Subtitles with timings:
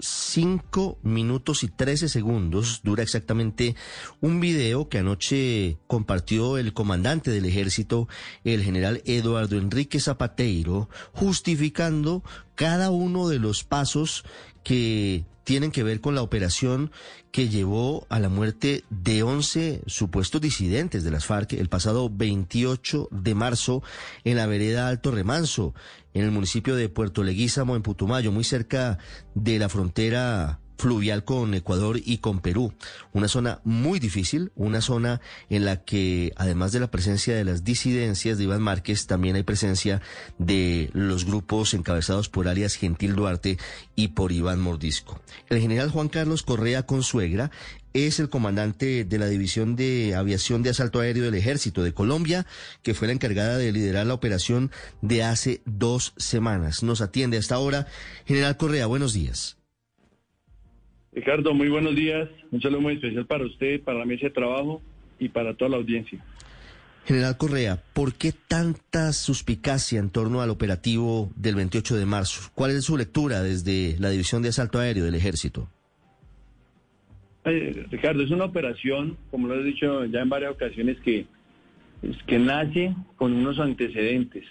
[0.00, 3.76] 5 minutos y 13 segundos dura exactamente
[4.20, 8.08] un video que anoche compartió el comandante del ejército,
[8.44, 12.22] el general Eduardo Enrique Zapateiro, justificando
[12.54, 14.24] cada uno de los pasos
[14.62, 16.92] que tienen que ver con la operación
[17.32, 23.08] que llevó a la muerte de 11 supuestos disidentes de las FARC el pasado 28
[23.10, 23.82] de marzo
[24.24, 25.74] en la vereda Alto Remanso,
[26.14, 28.98] en el municipio de Puerto Leguízamo, en Putumayo, muy cerca
[29.34, 32.72] de la frontera fluvial con Ecuador y con Perú.
[33.12, 37.64] Una zona muy difícil, una zona en la que además de la presencia de las
[37.64, 40.00] disidencias de Iván Márquez, también hay presencia
[40.38, 43.58] de los grupos encabezados por alias Gentil Duarte
[43.94, 45.20] y por Iván Mordisco.
[45.48, 47.50] El general Juan Carlos Correa Consuegra
[47.94, 52.46] es el comandante de la División de Aviación de Asalto Aéreo del Ejército de Colombia,
[52.82, 54.70] que fue la encargada de liderar la operación
[55.02, 56.82] de hace dos semanas.
[56.82, 57.86] Nos atiende hasta ahora.
[58.26, 59.58] General Correa, buenos días.
[61.12, 62.28] Ricardo, muy buenos días.
[62.50, 64.80] Un saludo muy especial para usted, para la mesa de trabajo
[65.18, 66.24] y para toda la audiencia.
[67.06, 72.50] General Correa, ¿por qué tanta suspicacia en torno al operativo del 28 de marzo?
[72.54, 75.68] ¿Cuál es su lectura desde la División de Asalto Aéreo del Ejército?
[77.44, 81.26] Eh, Ricardo, es una operación, como lo he dicho ya en varias ocasiones, que,
[82.26, 84.44] que nace con unos antecedentes.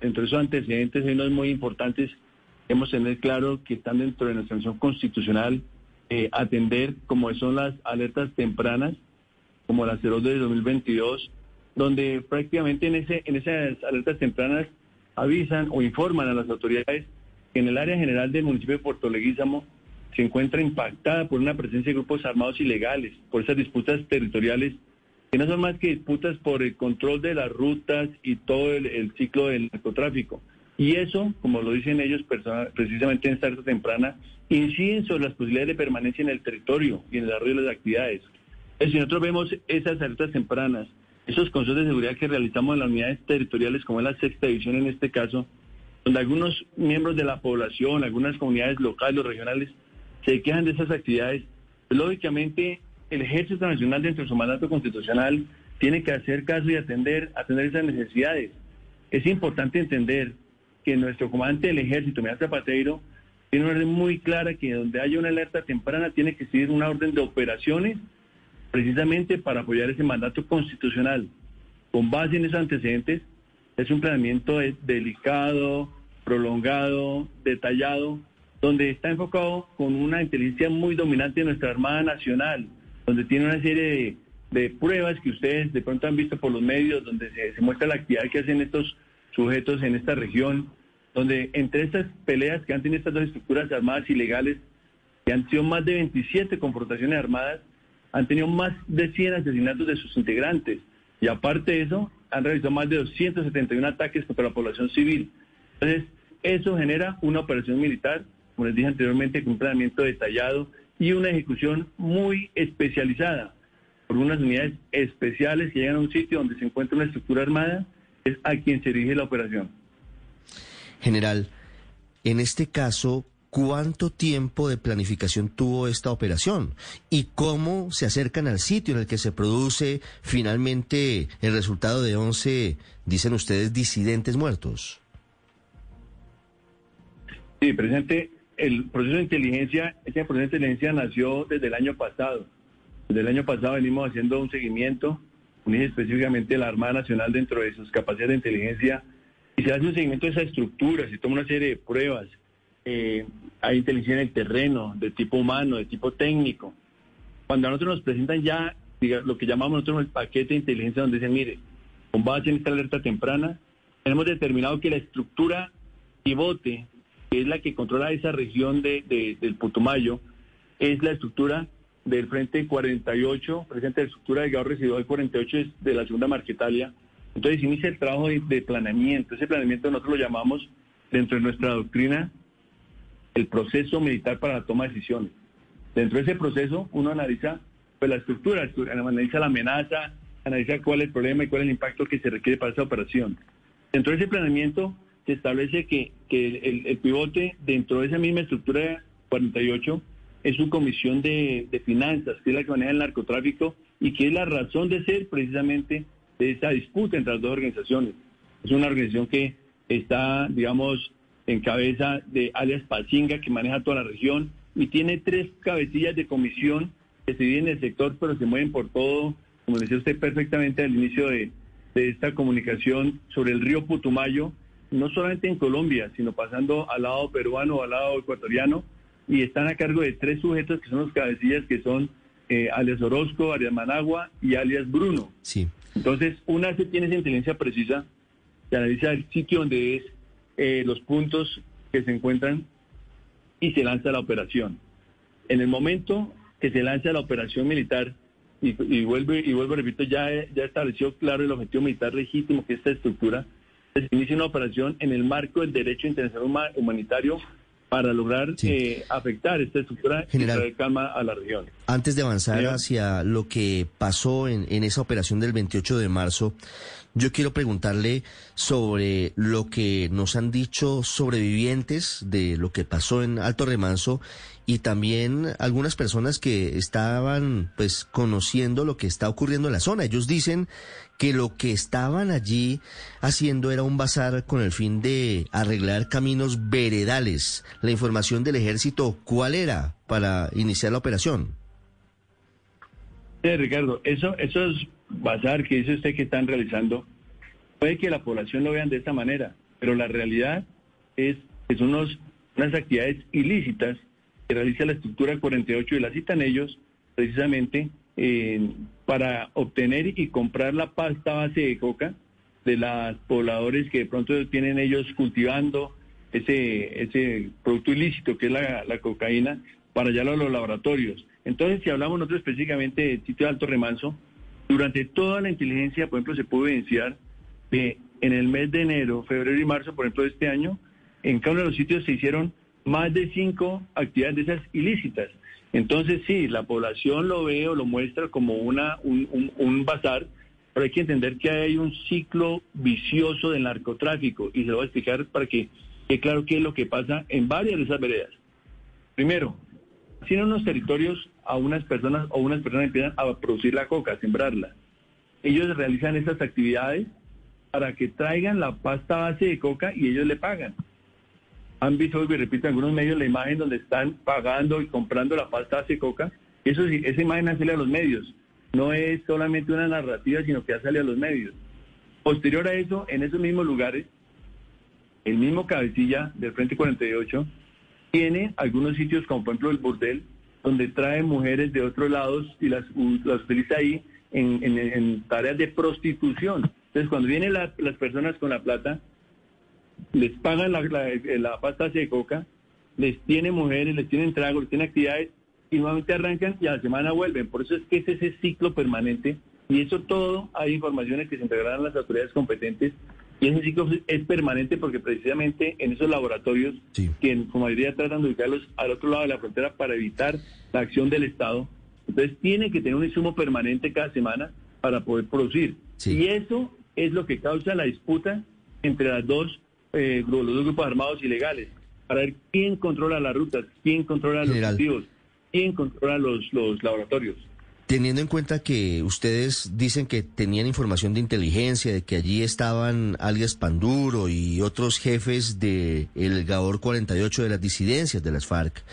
[0.00, 2.10] Entre esos antecedentes hay unos muy importantes.
[2.68, 5.62] Hemos tener claro que están dentro de nuestra sanción constitucional
[6.10, 8.94] eh, atender como son las alertas tempranas,
[9.66, 11.30] como la 02 de 2022,
[11.74, 14.66] donde prácticamente en, ese, en esas alertas tempranas
[15.16, 17.04] avisan o informan a las autoridades
[17.52, 19.64] que en el área general del municipio de Puerto Leguízamo
[20.14, 24.74] se encuentra impactada por una presencia de grupos armados ilegales, por esas disputas territoriales
[25.30, 29.12] que no son más que disputas por el control de las rutas y todo el,
[29.16, 30.40] ciclo del narcotráfico.
[30.78, 32.22] Y eso, como lo dicen ellos
[32.74, 34.16] precisamente en esta alerta temprana,
[34.48, 37.76] inciden sobre las posibilidades de permanencia en el territorio y en el desarrollo de las
[37.76, 38.22] actividades.
[38.80, 40.88] Si nosotros vemos esas alertas tempranas,
[41.26, 44.76] esos consejos de seguridad que realizamos en las unidades territoriales, como es la sexta división
[44.76, 45.46] en este caso,
[46.04, 49.68] donde algunos miembros de la población, algunas comunidades locales o regionales
[50.24, 51.42] se quejan de esas actividades,
[51.88, 52.80] lógicamente
[53.10, 55.46] el Ejército Nacional dentro de su mandato constitucional
[55.78, 58.50] tiene que hacer caso y atender, atender esas necesidades.
[59.10, 60.32] Es importante entender
[60.84, 63.00] que nuestro comandante del Ejército, Miguel Zapatero,
[63.50, 66.88] tiene una orden muy clara que donde haya una alerta temprana tiene que seguir una
[66.88, 67.96] orden de operaciones
[68.70, 71.28] precisamente para apoyar ese mandato constitucional.
[71.90, 73.22] Con base en esos antecedentes,
[73.78, 75.90] es un planeamiento delicado,
[76.24, 78.18] prolongado, detallado,
[78.60, 82.66] donde está enfocado con una inteligencia muy dominante de nuestra Armada Nacional,
[83.06, 84.16] donde tiene una serie
[84.50, 87.94] de, pruebas que ustedes de pronto han visto por los medios, donde se muestra la
[87.94, 88.96] actividad que hacen estos
[89.32, 90.70] sujetos en esta región
[91.18, 94.58] donde entre estas peleas que han tenido estas dos estructuras armadas ilegales,
[95.26, 97.60] que han sido más de 27 confrontaciones armadas,
[98.12, 100.78] han tenido más de 100 asesinatos de sus integrantes.
[101.20, 105.30] Y aparte de eso, han realizado más de 271 ataques contra la población civil.
[105.80, 106.08] Entonces,
[106.42, 108.24] eso genera una operación militar,
[108.58, 113.54] como les dije anteriormente, con un planeamiento detallado y una ejecución muy especializada
[114.08, 117.86] por unas unidades especiales que llegan a un sitio donde se encuentra una estructura armada,
[118.24, 119.70] es a quien se dirige la operación.
[121.00, 121.48] General,
[122.24, 126.74] en este caso, ¿cuánto tiempo de planificación tuvo esta operación?
[127.10, 132.16] ¿Y cómo se acercan al sitio en el que se produce finalmente el resultado de
[132.16, 132.76] 11,
[133.06, 135.00] dicen ustedes, disidentes muertos?
[137.60, 142.46] Sí, presente, el proceso de inteligencia, ese proceso de inteligencia nació desde el año pasado.
[143.08, 145.20] Desde el año pasado venimos haciendo un seguimiento,
[145.64, 149.02] unir específicamente la Armada Nacional dentro de sus capacidades de inteligencia
[149.56, 152.28] y se hace un seguimiento de esa estructura, se toma una serie de pruebas,
[152.84, 153.26] eh,
[153.60, 156.74] hay inteligencia en el terreno, de tipo humano, de tipo técnico.
[157.46, 161.18] Cuando a nosotros nos presentan ya lo que llamamos nosotros el paquete de inteligencia, donde
[161.18, 161.58] dicen, mire,
[162.10, 163.58] con base en esta alerta temprana,
[164.02, 165.72] tenemos determinado que la estructura
[166.22, 166.86] pivote,
[167.30, 170.20] que es la que controla esa región de, del Putumayo,
[170.78, 171.66] es la estructura
[172.04, 176.92] del Frente 48, presente la estructura del gas residual 48 de la segunda Marquetalia,
[177.34, 179.34] entonces inicia el trabajo de, planeamiento.
[179.34, 180.68] Ese planeamiento nosotros lo llamamos
[181.10, 182.30] dentro de nuestra doctrina
[183.34, 185.30] el proceso militar para la toma de decisiones.
[185.94, 187.60] Dentro de ese proceso uno analiza
[187.98, 190.14] pues, la estructura, analiza la amenaza,
[190.44, 192.82] analiza cuál es el problema y cuál es el impacto que se requiere para esa
[192.82, 193.38] operación.
[193.92, 194.94] Dentro de ese planeamiento
[195.28, 200.00] se establece que, que el, pivote dentro de esa misma estructura 48
[200.42, 204.28] es su comisión de, de, finanzas, que es la que maneja el narcotráfico y que
[204.28, 206.06] es la razón de ser precisamente
[206.38, 208.14] de esa disputa entre las dos organizaciones.
[208.64, 209.54] Es una organización que
[209.90, 211.12] está, digamos,
[211.46, 216.26] en cabeza de alias Pachinga, que maneja toda la región, y tiene tres cabecillas de
[216.26, 216.90] comisión
[217.26, 219.34] que se dividen en el sector, pero se mueven por todo,
[219.66, 221.50] como decía usted perfectamente al inicio de,
[221.94, 224.52] esta comunicación sobre el río Putumayo,
[224.90, 228.84] no solamente en Colombia, sino pasando al lado peruano al lado ecuatoriano,
[229.26, 232.08] y están a cargo de tres sujetos que son los cabecillas, que son
[232.48, 235.30] eh, alias Orozco, alias Managua y alias Bruno.
[235.42, 235.68] Sí.
[235.94, 238.06] Entonces, una vez tiene esa inteligencia precisa,
[238.70, 240.02] se analiza el sitio donde es,
[240.56, 241.60] eh, los puntos
[241.92, 242.64] que se encuentran
[243.60, 244.78] y se lanza la operación.
[245.48, 248.14] En el momento que se lanza la operación militar,
[248.60, 252.74] y, y vuelvo y vuelvo, repito, ya, ya estableció claro el objetivo militar legítimo que
[252.74, 253.46] esta estructura,
[254.00, 257.38] se inicia una operación en el marco del derecho internacional humanitario
[257.88, 261.66] para lograr eh, afectar esta estructura y traer calma a la región.
[261.90, 266.52] Antes de avanzar hacia lo que pasó en, en esa operación del 28 de marzo,
[267.14, 268.24] yo quiero preguntarle
[268.54, 274.20] sobre lo que nos han dicho sobrevivientes de lo que pasó en Alto Remanso
[274.66, 280.04] y también algunas personas que estaban pues conociendo lo que está ocurriendo en la zona.
[280.04, 280.68] Ellos dicen
[281.16, 282.82] que lo que estaban allí
[283.22, 287.64] haciendo era un bazar con el fin de arreglar caminos veredales.
[287.80, 291.56] La información del ejército, ¿cuál era para iniciar la operación?
[293.42, 294.76] Sí, Ricardo, eso, eso es
[295.08, 297.06] bazar que dice usted que están realizando,
[297.78, 300.64] puede que la población lo vean de esta manera, pero la realidad
[301.16, 301.36] es
[301.68, 303.96] que son unas actividades ilícitas
[304.48, 306.78] que realiza la estructura 48 y la citan ellos
[307.14, 307.90] precisamente
[309.04, 312.14] para obtener y comprar la pasta base de coca
[312.64, 315.94] de los pobladores que de pronto tienen ellos cultivando
[316.32, 319.62] ese, ese producto ilícito que es la, la cocaína
[319.92, 321.24] para llevarlo a los laboratorios.
[321.44, 324.14] Entonces, si hablamos nosotros específicamente del sitio de Alto Remanso,
[324.68, 327.16] durante toda la inteligencia, por ejemplo, se puede evidenciar
[327.70, 330.78] que en el mes de enero, febrero y marzo, por ejemplo, de este año,
[331.22, 332.52] en cada uno de los sitios se hicieron
[332.84, 335.28] más de cinco actividades de esas ilícitas.
[335.72, 340.26] Entonces, sí, la población lo ve o lo muestra como una, un, un, bazar,
[340.72, 344.84] pero hay que entender que hay un ciclo vicioso del narcotráfico y se lo voy
[344.84, 345.68] a explicar para que
[346.08, 348.30] quede claro qué es lo que pasa en varias de esas veredas.
[349.14, 349.56] Primero,
[350.26, 354.12] si en unos territorios a unas personas o unas personas empiezan a producir la coca,
[354.12, 354.74] a sembrarla.
[355.42, 357.06] Ellos realizan estas actividades
[357.70, 360.74] para que traigan la pasta base de coca y ellos le pagan.
[361.80, 365.48] Han visto, y repito, en algunos medios la imagen donde están pagando y comprando la
[365.48, 366.32] pasta base de coca.
[366.64, 368.34] Eso sí, esa imagen sale a los medios.
[368.72, 371.54] No es solamente una narrativa, sino que ya sale a los medios.
[372.22, 374.06] Posterior a eso, en esos mismos lugares,
[375.24, 377.46] el mismo cabecilla del Frente 48
[378.10, 380.22] tiene algunos sitios, como por ejemplo el burdel,
[380.62, 382.84] donde trae mujeres de otros lados y las,
[383.24, 384.02] las utiliza ahí
[384.32, 386.70] en, tareas de prostitución.
[386.88, 389.00] Entonces, cuando vienen las personas con la plata,
[390.12, 392.46] les pagan la, la, pasta de coca,
[392.96, 395.30] les tiene mujeres, les tienen tragos, les tienen actividades
[395.70, 397.48] y nuevamente arrancan y a la semana vuelven.
[397.48, 399.36] Por eso es que es ese ciclo permanente
[399.68, 402.92] y eso todo hay informaciones que se integrarán a las autoridades competentes
[403.40, 408.22] y ese ciclo es permanente porque precisamente en esos laboratorios, que en su mayoría tratan
[408.22, 410.38] de ubicarlos al otro lado de la frontera para evitar
[410.72, 411.68] la acción del Estado,
[412.08, 415.76] entonces tiene que tener un insumo permanente cada semana para poder producir.
[416.04, 418.42] Y eso es lo que causa la disputa
[418.82, 419.60] entre las dos,
[419.92, 421.68] eh, los dos grupos armados ilegales,
[422.06, 425.04] para ver quién controla las rutas, quién controla los cultivos,
[425.52, 427.36] quién controla los, los laboratorios.
[427.88, 433.16] Teniendo en cuenta que ustedes dicen que tenían información de inteligencia, de que allí estaban
[433.18, 438.84] alias Panduro y otros jefes del el Gabor 48 de las disidencias de las FARC,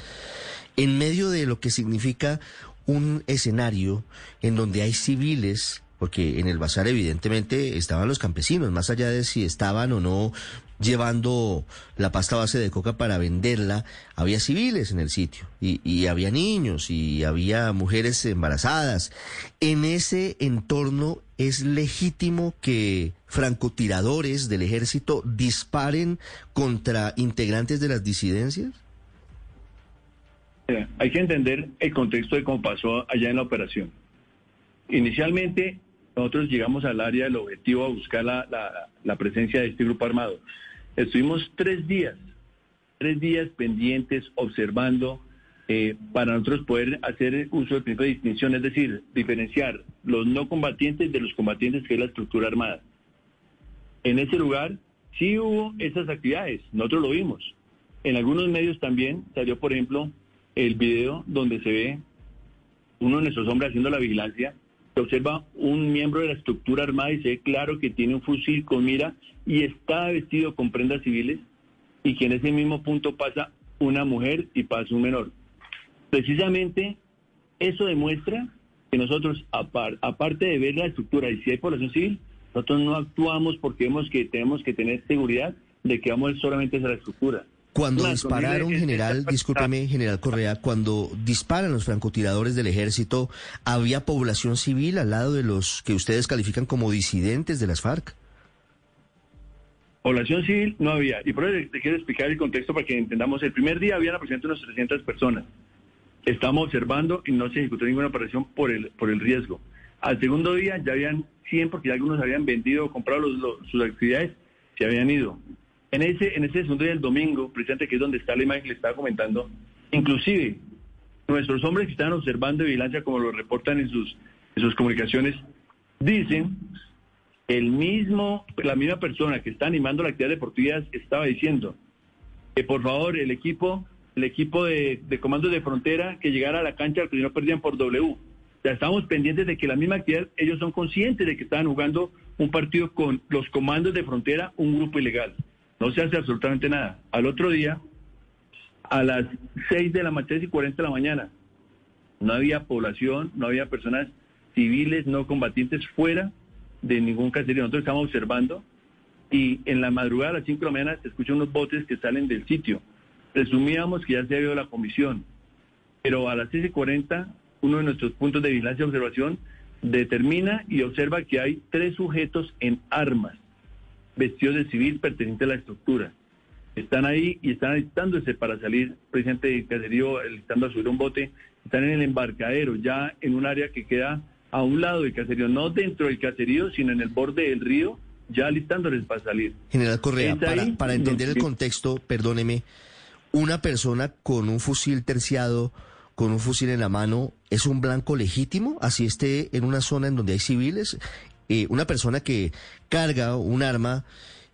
[0.78, 2.40] en medio de lo que significa
[2.86, 4.06] un escenario
[4.42, 9.24] en donde hay civiles porque en el bazar evidentemente estaban los campesinos, más allá de
[9.24, 10.34] si estaban o no
[10.80, 11.66] llevando
[11.98, 16.90] la pasta base de coca para venderla, había civiles en el sitio y, había niños
[16.90, 19.12] y había mujeres embarazadas.
[19.60, 26.20] En ese entorno es legítimo que francotiradores del ejército disparen
[26.54, 28.74] contra integrantes de las disidencias.
[30.98, 33.92] Hay que entender el contexto de cómo pasó allá en la operación.
[34.90, 35.80] Inicialmente
[36.16, 40.40] nosotros llegamos al área del objetivo a buscar la, la, presencia de este grupo armado.
[40.96, 42.16] Estuvimos tres días,
[42.98, 45.22] tres días pendientes, observando
[45.68, 50.48] eh, para nosotros poder hacer uso del principio de distinción, es decir, diferenciar los no
[50.48, 52.82] combatientes de los combatientes que es la estructura armada.
[54.04, 54.78] En ese lugar
[55.18, 57.56] sí hubo esas actividades, nosotros lo vimos.
[58.04, 60.12] En algunos medios también salió, por ejemplo,
[60.54, 62.00] el video donde se ve
[63.00, 64.54] uno de nuestros hombres haciendo la vigilancia,
[64.96, 68.22] se observa un miembro de la estructura armada y se ve claro que tiene un
[68.22, 69.14] fusil con mira
[69.46, 71.40] y está vestido con prendas civiles
[72.04, 75.32] y que en ese mismo punto pasa una mujer y pasa un menor.
[76.10, 76.96] Precisamente
[77.60, 78.48] eso demuestra
[78.90, 82.20] que nosotros, aparte de ver la estructura y si hay población civil,
[82.54, 86.82] nosotros no actuamos porque vemos que tenemos que tener seguridad de que vamos solamente a
[86.82, 87.46] la estructura.
[87.76, 93.30] Cuando dispararon, general, discúlpeme, general Correa, cuando disparan los francotiradores del ejército,
[93.66, 98.16] ¿había población civil al lado de los que ustedes califican como disidentes de las FARC?
[100.02, 101.18] Población civil no había.
[101.26, 103.44] Y por eso te quiero explicar el contexto para que entendamos.
[103.44, 105.44] El primer día había aproximadamente unas 300 personas.
[106.26, 109.60] Estamos observando y no se ejecutó ninguna operación por el, por el riesgo.
[110.00, 113.28] Al segundo día ya habían 100 porque algunos habían vendido o comprado
[113.70, 114.32] sus actividades,
[114.78, 115.38] se habían ido.
[115.96, 118.74] En ese, en ese segundo del domingo, precisamente que es donde está la imagen le
[118.74, 119.50] estaba comentando,
[119.92, 120.58] inclusive
[121.26, 124.18] nuestros hombres que están observando vigilancia, como lo reportan en sus,
[124.58, 125.36] en sus comunicaciones,
[126.02, 126.58] dicen
[127.48, 131.78] el mismo, la misma persona que está animando la actividad deportiva estaba diciendo
[132.56, 133.88] que por favor el equipo,
[134.18, 137.62] el equipo de, de comandos de frontera que llegara a la cancha que no perdían
[137.62, 138.18] por W.
[138.66, 142.12] Ya estamos pendientes de que la misma actividad, ellos son conscientes de que estaban jugando
[142.38, 145.34] un partido con los comandos de frontera, un grupo ilegal.
[145.80, 147.00] No se hace absolutamente nada.
[147.12, 147.80] Al otro día,
[148.84, 149.26] a las
[149.70, 151.30] 6 de la mañana y 40 de la mañana,
[152.20, 154.08] no había población, no había personas
[154.54, 156.32] civiles, no combatientes fuera
[156.82, 157.64] de ningún caserío.
[157.64, 158.64] Nosotros estamos observando
[159.32, 161.98] y en la madrugada a las 5 de la mañana se escuchan unos botes que
[161.98, 162.82] salen del sitio.
[163.34, 165.26] Presumíamos que ya se había ido la comisión,
[166.02, 167.28] pero a las 6 y 40
[167.62, 169.40] uno de nuestros puntos de vigilancia y observación
[169.82, 173.36] determina y observa que hay tres sujetos en armas,
[174.16, 176.14] vestidos de civil pertenecientes a la estructura.
[176.76, 181.32] Están ahí y están alistándose para salir, presidente del caserío, alistando a subir un bote.
[181.64, 185.48] Están en el embarcadero, ya en un área que queda a un lado del caserío,
[185.48, 187.98] no dentro del caserío, sino en el borde del río,
[188.30, 189.56] ya alistándoles para salir.
[189.70, 192.64] General Correa, para, para, entender el contexto, perdóneme,
[193.32, 195.74] una persona con un fusil terciado,
[196.16, 198.78] con un fusil en la mano, ¿es un blanco legítimo?
[198.82, 200.98] Así esté en una zona en donde hay civiles.
[201.50, 202.52] Eh, una persona que
[202.90, 204.06] carga un arma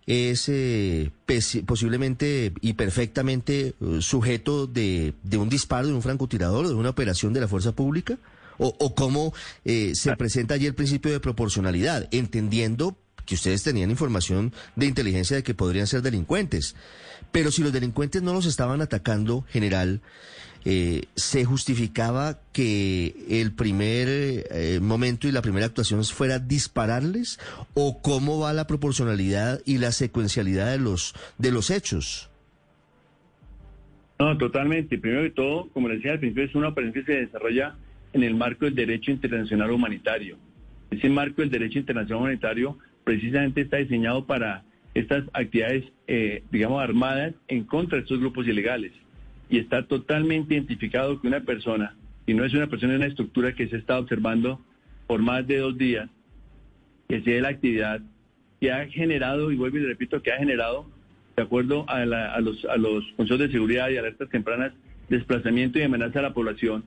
[0.06, 1.10] es eh,
[1.66, 7.32] posiblemente y perfectamente eh, sujeto de, de, un disparo de un francotirador, de una operación
[7.32, 8.18] de la fuerza pública?
[8.58, 9.34] o, cómo
[9.64, 15.36] eh, se presenta allí el principio de proporcionalidad, entendiendo que ustedes tenían información de inteligencia
[15.36, 16.74] de que podrían ser delincuentes.
[17.30, 20.00] Pero si los delincuentes no los estaban atacando, general,
[20.64, 27.40] eh, ¿se justificaba que el primer eh, momento y la primera actuación fuera dispararles?
[27.74, 32.30] ¿O cómo va la proporcionalidad y la secuencialidad de los, de los hechos?
[34.18, 34.98] No, totalmente.
[34.98, 37.74] Primero de todo, como les decía al principio, es una operación que se desarrolla
[38.12, 40.36] en el marco del derecho internacional humanitario.
[40.90, 44.62] Ese marco del derecho internacional humanitario precisamente está diseñado para
[44.94, 48.92] estas actividades, eh, digamos, armadas en contra de estos grupos ilegales.
[49.52, 51.94] Y está totalmente identificado que una persona,
[52.26, 54.58] y no es una persona en una estructura que se está observando
[55.06, 56.08] por más de dos días,
[57.06, 58.00] que sea la actividad
[58.58, 60.90] que ha generado, y vuelvo y repito, que ha generado,
[61.36, 64.72] de acuerdo a, a los, a los consejos de seguridad y alertas tempranas,
[65.10, 66.84] desplazamiento y amenaza a la población,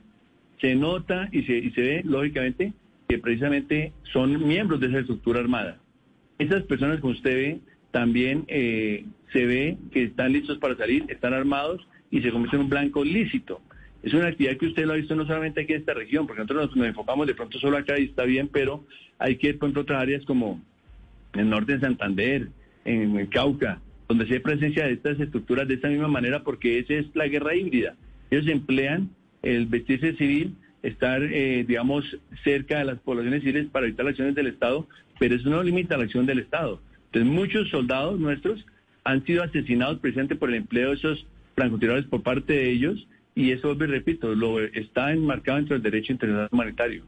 [0.60, 2.72] se nota y se, y se ve, lógicamente,
[3.08, 5.78] que precisamente son miembros de esa estructura armada.
[6.40, 7.60] Esas personas, como usted ve,
[7.92, 12.64] también eh, se ve que están listos para salir, están armados y se convierten en
[12.64, 13.60] un blanco lícito.
[14.02, 16.42] Es una actividad que usted lo ha visto no solamente aquí en esta región, porque
[16.42, 18.84] nosotros nos, enfocamos de pronto solo acá y está bien, pero
[19.18, 20.60] hay que ir por otras áreas como
[21.32, 22.48] en el norte de Santander,
[22.84, 26.78] en el Cauca, donde se hay presencia de estas estructuras de esta misma manera, porque
[26.78, 27.96] esa es la guerra híbrida.
[28.30, 29.10] Ellos emplean
[29.42, 32.04] el vestirse civil, estar, eh, digamos,
[32.44, 34.86] cerca de las poblaciones civiles para evitar las acciones del Estado,
[35.18, 36.80] pero eso no limita la acción del Estado.
[37.06, 38.64] Entonces, muchos soldados nuestros
[39.04, 43.50] han sido asesinados precisamente por el empleo de esos francotiradores por parte de ellos, y
[43.50, 47.04] eso, repito, lo está enmarcado dentro del derecho internacional humanitario.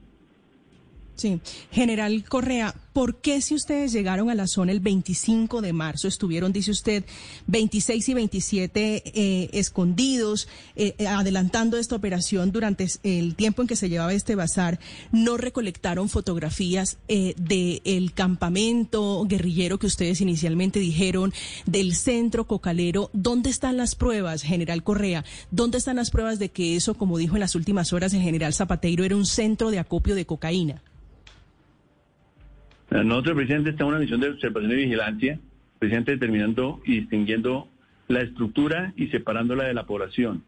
[1.14, 1.40] Sí,
[1.73, 6.52] general Correa, ¿por qué si ustedes llegaron a la zona el 25 de marzo, estuvieron,
[6.52, 7.05] dice usted,
[7.47, 13.88] 26 y 27 eh, escondidos, eh, adelantando esta operación durante el tiempo en que se
[13.88, 14.81] llevaba este bazar,
[15.12, 21.33] no recolectaron fotografías eh, del campamento guerrillero que ustedes inicialmente dijeron,
[21.67, 23.11] del centro cocalero?
[23.12, 25.25] ¿Dónde están las pruebas, general Correa?
[25.52, 28.55] ¿Dónde están las pruebas de que eso, como dijo en las últimas horas el general
[28.55, 30.83] Zapateiro, era un centro de acopio de cocaína?
[32.90, 35.38] Nosotros, presidente, estamos en una misión de observación y vigilancia,
[35.78, 37.68] presidente, determinando y distinguiendo
[38.09, 40.42] la estructura y separándola de la población.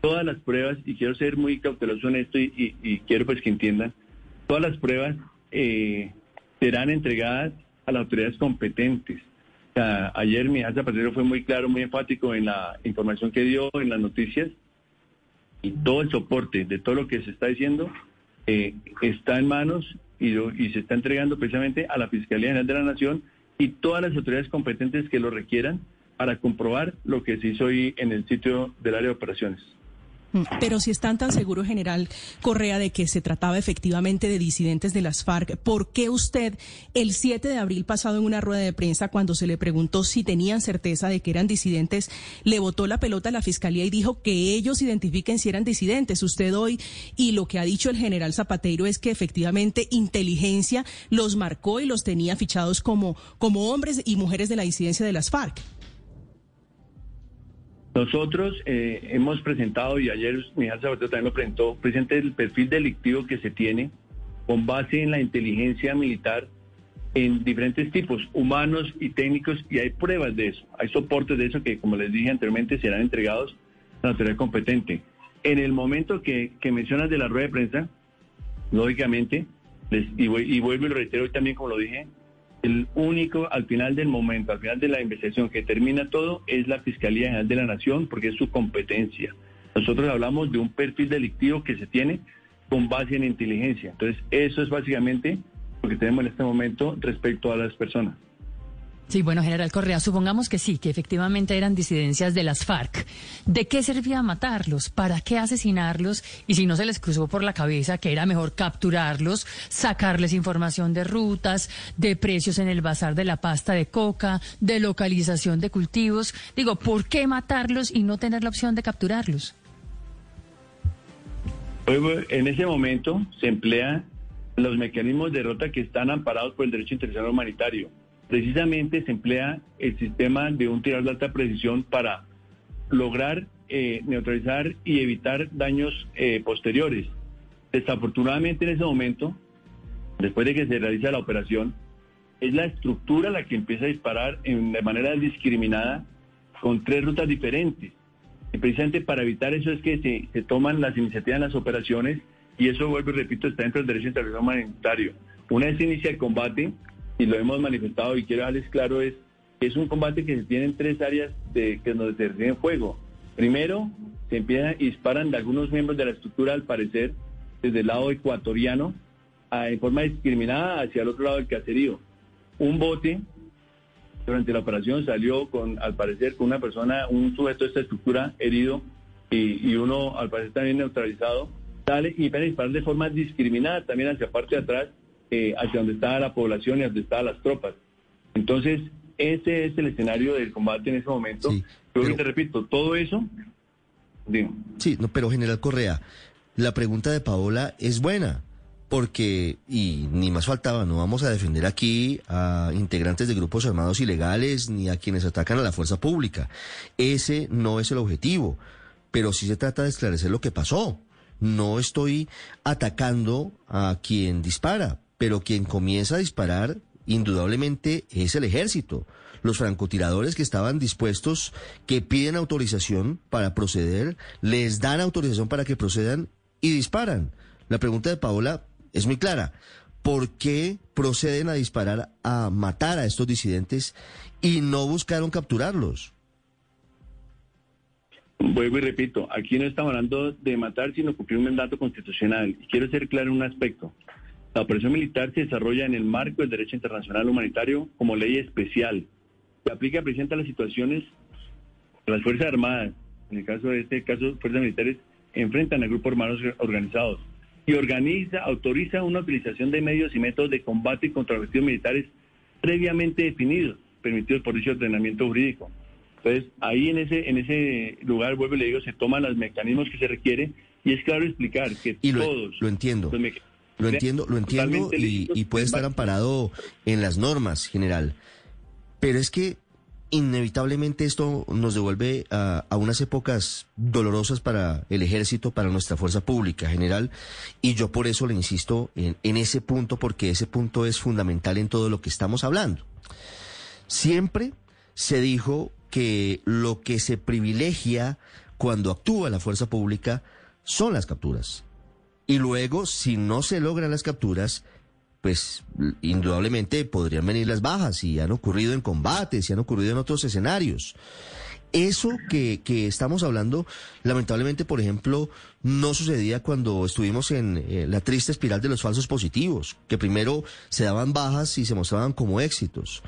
[0.00, 3.92] Todas las pruebas, y quiero ser muy cauteloso en esto y, quiero pues que entiendan,
[4.46, 5.16] todas las pruebas
[5.50, 6.12] eh,
[6.60, 7.52] serán entregadas
[7.86, 9.20] a las autoridades competentes.
[9.74, 13.98] ayer mi Zapatero fue muy claro, muy enfático en la información que dio en las
[13.98, 14.48] noticias
[15.60, 17.90] y todo el soporte de todo lo que se está diciendo
[18.46, 20.34] eh, está en manos y,
[20.70, 23.22] se está entregando precisamente a la Fiscalía General de la Nación
[23.58, 25.80] y todas las autoridades competentes que lo requieran
[26.16, 29.60] para comprobar lo que se hizo hoy en el sitio del área de operaciones.
[30.34, 32.08] Mm, pero si están tan seguros, general
[32.42, 36.58] Correa, de que se trataba efectivamente de disidentes de las FARC, ¿por qué usted
[36.92, 40.24] el 7 de abril pasado en una rueda de prensa, cuando se le preguntó si
[40.24, 42.10] tenían certeza de que eran disidentes,
[42.42, 46.22] le botó la pelota a la fiscalía y dijo que ellos identifiquen si eran disidentes?
[46.24, 46.80] Usted hoy,
[47.16, 51.86] y lo que ha dicho el general Zapateiro es que efectivamente inteligencia los marcó y
[51.86, 55.62] los tenía fichados como, como hombres y mujeres de la disidencia de las FARC.
[57.94, 63.24] Nosotros eh, hemos presentado, y ayer Miguel Sabatero también lo presentó, presente el perfil delictivo
[63.26, 63.90] que se tiene
[64.46, 66.48] con base en la inteligencia militar
[67.14, 71.62] en diferentes tipos, humanos y técnicos, y hay pruebas de eso, hay soportes de eso
[71.62, 73.54] que, como les dije anteriormente, serán entregados
[74.02, 75.00] a la autoridad competente.
[75.44, 77.88] En el momento que, mencionas de la rueda de prensa,
[78.72, 79.46] lógicamente,
[79.92, 82.08] y, y vuelvo y lo reitero hoy también, como lo dije,
[82.64, 86.66] el único al final del momento, al final de la investigación que termina todo, es
[86.66, 89.34] la Fiscalía General de la Nación, porque es su competencia.
[89.74, 92.20] Nosotros hablamos de un perfil delictivo que se tiene
[92.70, 93.90] con base en inteligencia.
[93.90, 95.38] Entonces, eso es básicamente
[95.82, 98.14] lo que tenemos en este momento respecto a las personas.
[99.08, 103.06] Sí, bueno, general Correa, supongamos que sí, que efectivamente eran disidencias de las FARC.
[103.44, 104.88] ¿De qué servía matarlos?
[104.88, 106.24] ¿Para qué asesinarlos?
[106.46, 110.94] Y si no se les cruzó por la cabeza que era mejor capturarlos, sacarles información
[110.94, 115.70] de rutas, de precios en el bazar de la pasta de coca, de localización de
[115.70, 116.34] cultivos.
[116.56, 119.54] Digo, ¿por qué matarlos y no tener la opción de capturarlos?
[121.86, 124.06] En ese momento se emplean
[124.56, 127.90] los mecanismos de rota que están amparados por el derecho internacional humanitario
[128.34, 132.24] precisamente se emplea el sistema de un tirador de alta precisión para
[132.90, 137.06] lograr eh, neutralizar y evitar daños eh, posteriores.
[137.70, 139.36] Desafortunadamente en ese momento,
[140.18, 141.76] después de que se realiza la operación,
[142.40, 146.04] es la estructura la que empieza a disparar en, de manera discriminada
[146.60, 147.92] con tres rutas diferentes.
[148.52, 152.18] Y precisamente para evitar eso es que se, se toman las iniciativas en las operaciones
[152.58, 155.12] y eso, vuelvo y repito, está dentro del derecho internacional humanitario.
[155.50, 156.72] Una vez se inicia el combate,
[157.18, 159.14] y lo hemos manifestado y quiero darles claro es
[159.66, 162.98] es un combate que se tiene en tres áreas de que donde se recibe fuego.
[163.36, 163.90] Primero,
[164.30, 167.12] se empiezan y disparan de algunos miembros de la estructura, al parecer,
[167.62, 168.94] desde el lado ecuatoriano,
[169.50, 172.00] a, en forma discriminada hacia el otro lado del caserío.
[172.58, 173.20] Un bote
[174.26, 178.34] durante la operación salió con, al parecer, con una persona, un sujeto de esta estructura
[178.38, 178.82] herido
[179.30, 181.48] y, y uno, al parecer, también neutralizado.
[181.86, 184.88] Sale y empieza a disparar de forma discriminada también hacia parte de atrás
[185.30, 187.74] eh, hacia donde estaba la población y donde estaban las tropas.
[188.34, 188.80] Entonces,
[189.18, 191.50] ese es el escenario del combate en ese momento.
[191.94, 193.24] Yo te repito, todo eso...
[194.78, 196.00] Sí, no, pero General Correa,
[196.56, 198.42] la pregunta de Paola es buena
[198.88, 204.00] porque, y ni más faltaba, no vamos a defender aquí a integrantes de grupos armados
[204.00, 206.48] ilegales ni a quienes atacan a la fuerza pública.
[206.96, 208.56] Ese no es el objetivo,
[209.10, 211.00] pero sí se trata de esclarecer lo que pasó.
[211.40, 212.28] No estoy
[212.62, 219.06] atacando a quien dispara, pero quien comienza a disparar indudablemente es el ejército.
[219.42, 221.52] Los francotiradores que estaban dispuestos,
[221.86, 226.28] que piden autorización para proceder, les dan autorización para que procedan
[226.60, 227.32] y disparan.
[227.68, 229.52] La pregunta de Paola es muy clara.
[230.02, 233.94] ¿Por qué proceden a disparar, a matar a estos disidentes
[234.40, 236.14] y no buscaron capturarlos?
[238.38, 242.50] Vuelvo y repito, aquí no estamos hablando de matar, sino cumplir un mandato constitucional.
[242.50, 243.94] Y quiero ser claro en un aspecto.
[244.54, 249.04] La operación militar se desarrolla en el marco del derecho internacional humanitario como ley especial.
[249.64, 251.02] Se aplica precisamente a las situaciones
[252.06, 252.92] las Fuerzas Armadas,
[253.30, 254.98] en el caso de este caso, Fuerzas Militares
[255.32, 257.20] enfrentan a grupos armados organizados.
[257.66, 262.04] y organiza, autoriza una utilización de medios y métodos de combate contra objetivos militares
[262.60, 265.70] previamente definidos, permitidos por dicho ordenamiento jurídico.
[266.18, 269.88] Entonces, ahí en ese, en ese lugar, vuelvo y le digo, se toman los mecanismos
[269.88, 272.60] que se requieren y es claro explicar que y lo, todos...
[272.60, 273.10] Lo entiendo.
[273.78, 276.52] Lo entiendo, lo entiendo y, y puede estar amparado
[276.86, 278.14] en las normas, general.
[279.00, 279.58] Pero es que
[280.14, 286.68] inevitablemente esto nos devuelve a, unas épocas dolorosas para el ejército, para nuestra fuerza pública
[286.68, 287.10] general,
[287.60, 291.58] y yo por eso le insisto en, en, ese punto, porque ese punto es fundamental
[291.58, 292.84] en todo lo que estamos hablando.
[293.88, 294.52] Siempre
[294.94, 298.18] se dijo que lo que se privilegia
[298.56, 300.22] cuando actúa la fuerza pública
[300.62, 301.64] son las capturas.
[302.26, 304.64] Y luego, si no se logran las capturas,
[305.20, 305.62] pues
[306.02, 310.22] indudablemente podrían venir las bajas y han ocurrido en combates y han ocurrido en otros
[310.24, 310.94] escenarios.
[311.72, 313.66] Eso que, que estamos hablando,
[314.04, 315.28] lamentablemente, por ejemplo,
[315.62, 320.44] no sucedía cuando estuvimos en eh, la triste espiral de los falsos positivos, que primero
[320.68, 323.02] se daban bajas y se mostraban como éxitos.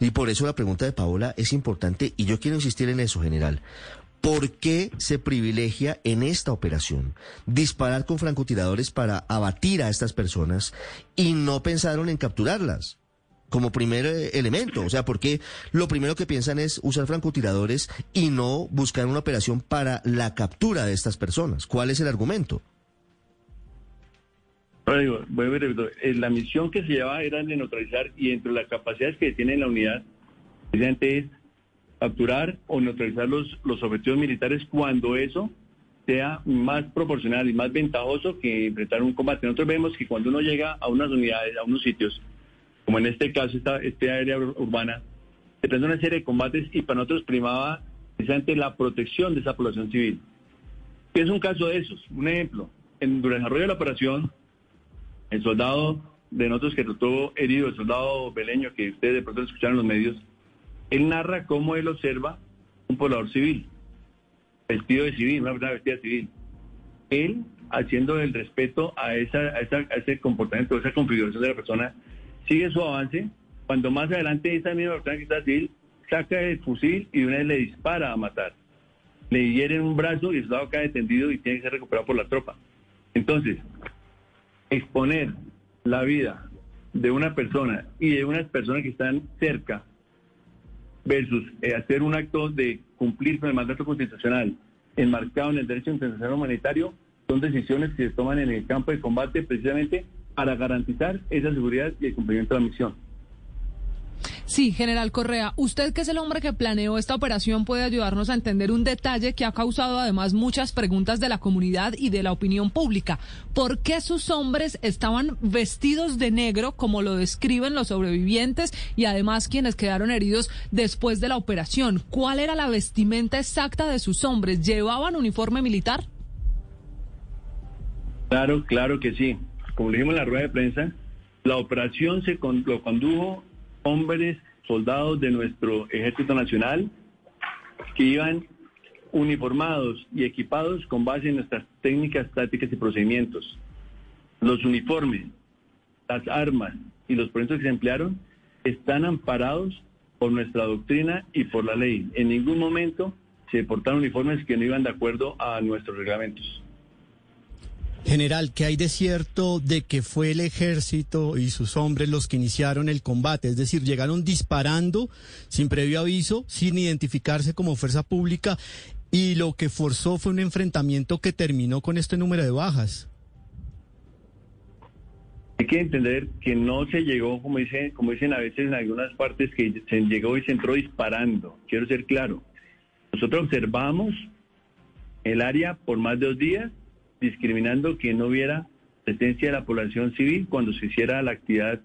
[0.00, 3.22] Y por eso la pregunta de Paola es importante y yo quiero insistir en eso,
[3.22, 3.62] general.
[4.20, 7.14] ¿Por qué se privilegia en esta operación
[7.46, 10.74] disparar con francotiradores para abatir a estas personas
[11.16, 13.00] y no pensaron en capturarlas?
[13.50, 14.82] como primer eh, elemento.
[14.82, 15.40] O sea, ¿por qué
[15.72, 20.86] lo primero que piensan es usar francotiradores y no buscar una operación para la captura
[20.86, 21.66] de estas personas?
[21.66, 22.62] ¿Cuál es el argumento?
[24.86, 29.56] Eh, la misión que se llevaba era de neutralizar y entre las capacidades que tiene
[29.56, 30.02] la unidad,
[30.70, 31.26] precisamente es
[32.00, 35.50] capturar o neutralizar los, los objetivos militares cuando eso
[36.06, 39.46] sea más proporcional y más ventajoso que enfrentar un combate.
[39.46, 42.20] Nosotros vemos que cuando uno llega a unas unidades, a unos sitios,
[42.84, 45.02] como en este caso esta, este área urbana,
[45.60, 47.82] se presenta una serie de combates y para nosotros primaba
[48.16, 50.20] precisamente la protección de esa población civil.
[51.12, 52.02] ¿Qué es un caso de esos?
[52.10, 54.32] Un ejemplo, en, el desarrollo de la operación,
[55.30, 59.72] el soldado de nosotros que trató herido, el soldado beleño que ustedes de pronto escucharon
[59.72, 60.16] en los medios,
[60.90, 62.38] él narra cómo él observa
[62.88, 63.66] un poblador civil,
[64.68, 66.28] vestido de civil, una persona vestida civil.
[67.10, 71.94] Él, haciendo el respeto a, esa, ese comportamiento, a esa configuración de la persona,
[72.48, 73.28] sigue su avance.
[73.66, 75.70] Cuando más adelante esa misma persona que está civil
[76.08, 78.52] saca el fusil y de una vez le dispara a matar.
[79.30, 82.16] Le hieren un brazo y el soldado cae tendido y tiene que ser recuperado por
[82.16, 82.56] la tropa.
[83.14, 83.58] Entonces,
[84.70, 85.32] exponer
[85.84, 86.50] la vida
[86.92, 89.84] de una persona y de unas personas que están cerca
[91.04, 94.54] versus eh, hacer un acto de cumplir con el mandato constitucional
[94.96, 96.92] enmarcado en el derecho internacional humanitario,
[97.28, 101.92] son decisiones que se toman en el campo de combate precisamente para garantizar esa seguridad
[102.00, 102.94] y el cumplimiento de la misión.
[104.50, 108.34] Sí, general Correa, usted que es el hombre que planeó esta operación puede ayudarnos a
[108.34, 112.32] entender un detalle que ha causado además muchas preguntas de la comunidad y de la
[112.32, 113.20] opinión pública.
[113.54, 119.46] ¿Por qué sus hombres estaban vestidos de negro como lo describen los sobrevivientes y además
[119.46, 122.02] quienes quedaron heridos después de la operación?
[122.10, 124.66] ¿Cuál era la vestimenta exacta de sus hombres?
[124.66, 126.06] ¿Llevaban uniforme militar?
[128.30, 129.38] Claro, claro que sí.
[129.76, 130.92] Como dijimos en la rueda de prensa,
[131.44, 133.44] la operación se lo condujo
[133.82, 136.90] hombres, soldados de nuestro Ejército Nacional
[137.94, 138.46] que iban
[139.12, 143.58] uniformados y equipados con base en nuestras técnicas, tácticas y procedimientos.
[144.40, 145.26] Los uniformes,
[146.08, 146.74] las armas
[147.08, 148.18] y los proyectos que se emplearon
[148.64, 149.82] están amparados
[150.18, 152.08] por nuestra doctrina y por la ley.
[152.14, 153.14] En ningún momento
[153.50, 156.62] se portaron uniformes que no iban de acuerdo a nuestros reglamentos.
[158.04, 162.36] General, ¿qué hay de cierto de que fue el ejército y sus hombres los que
[162.36, 163.48] iniciaron el combate?
[163.48, 165.08] Es decir, llegaron disparando
[165.48, 168.56] sin previo aviso, sin identificarse como fuerza pública
[169.10, 173.08] y lo que forzó fue un enfrentamiento que terminó con este número de bajas.
[175.58, 179.14] Hay que entender que no se llegó, como dicen, como dicen a veces en algunas
[179.16, 181.58] partes, que se llegó y se entró disparando.
[181.68, 182.42] Quiero ser claro.
[183.12, 184.14] Nosotros observamos
[185.22, 186.72] el área por más de dos días
[187.20, 188.66] discriminando que no hubiera
[189.04, 191.80] presencia de la población civil cuando se hiciera la actividad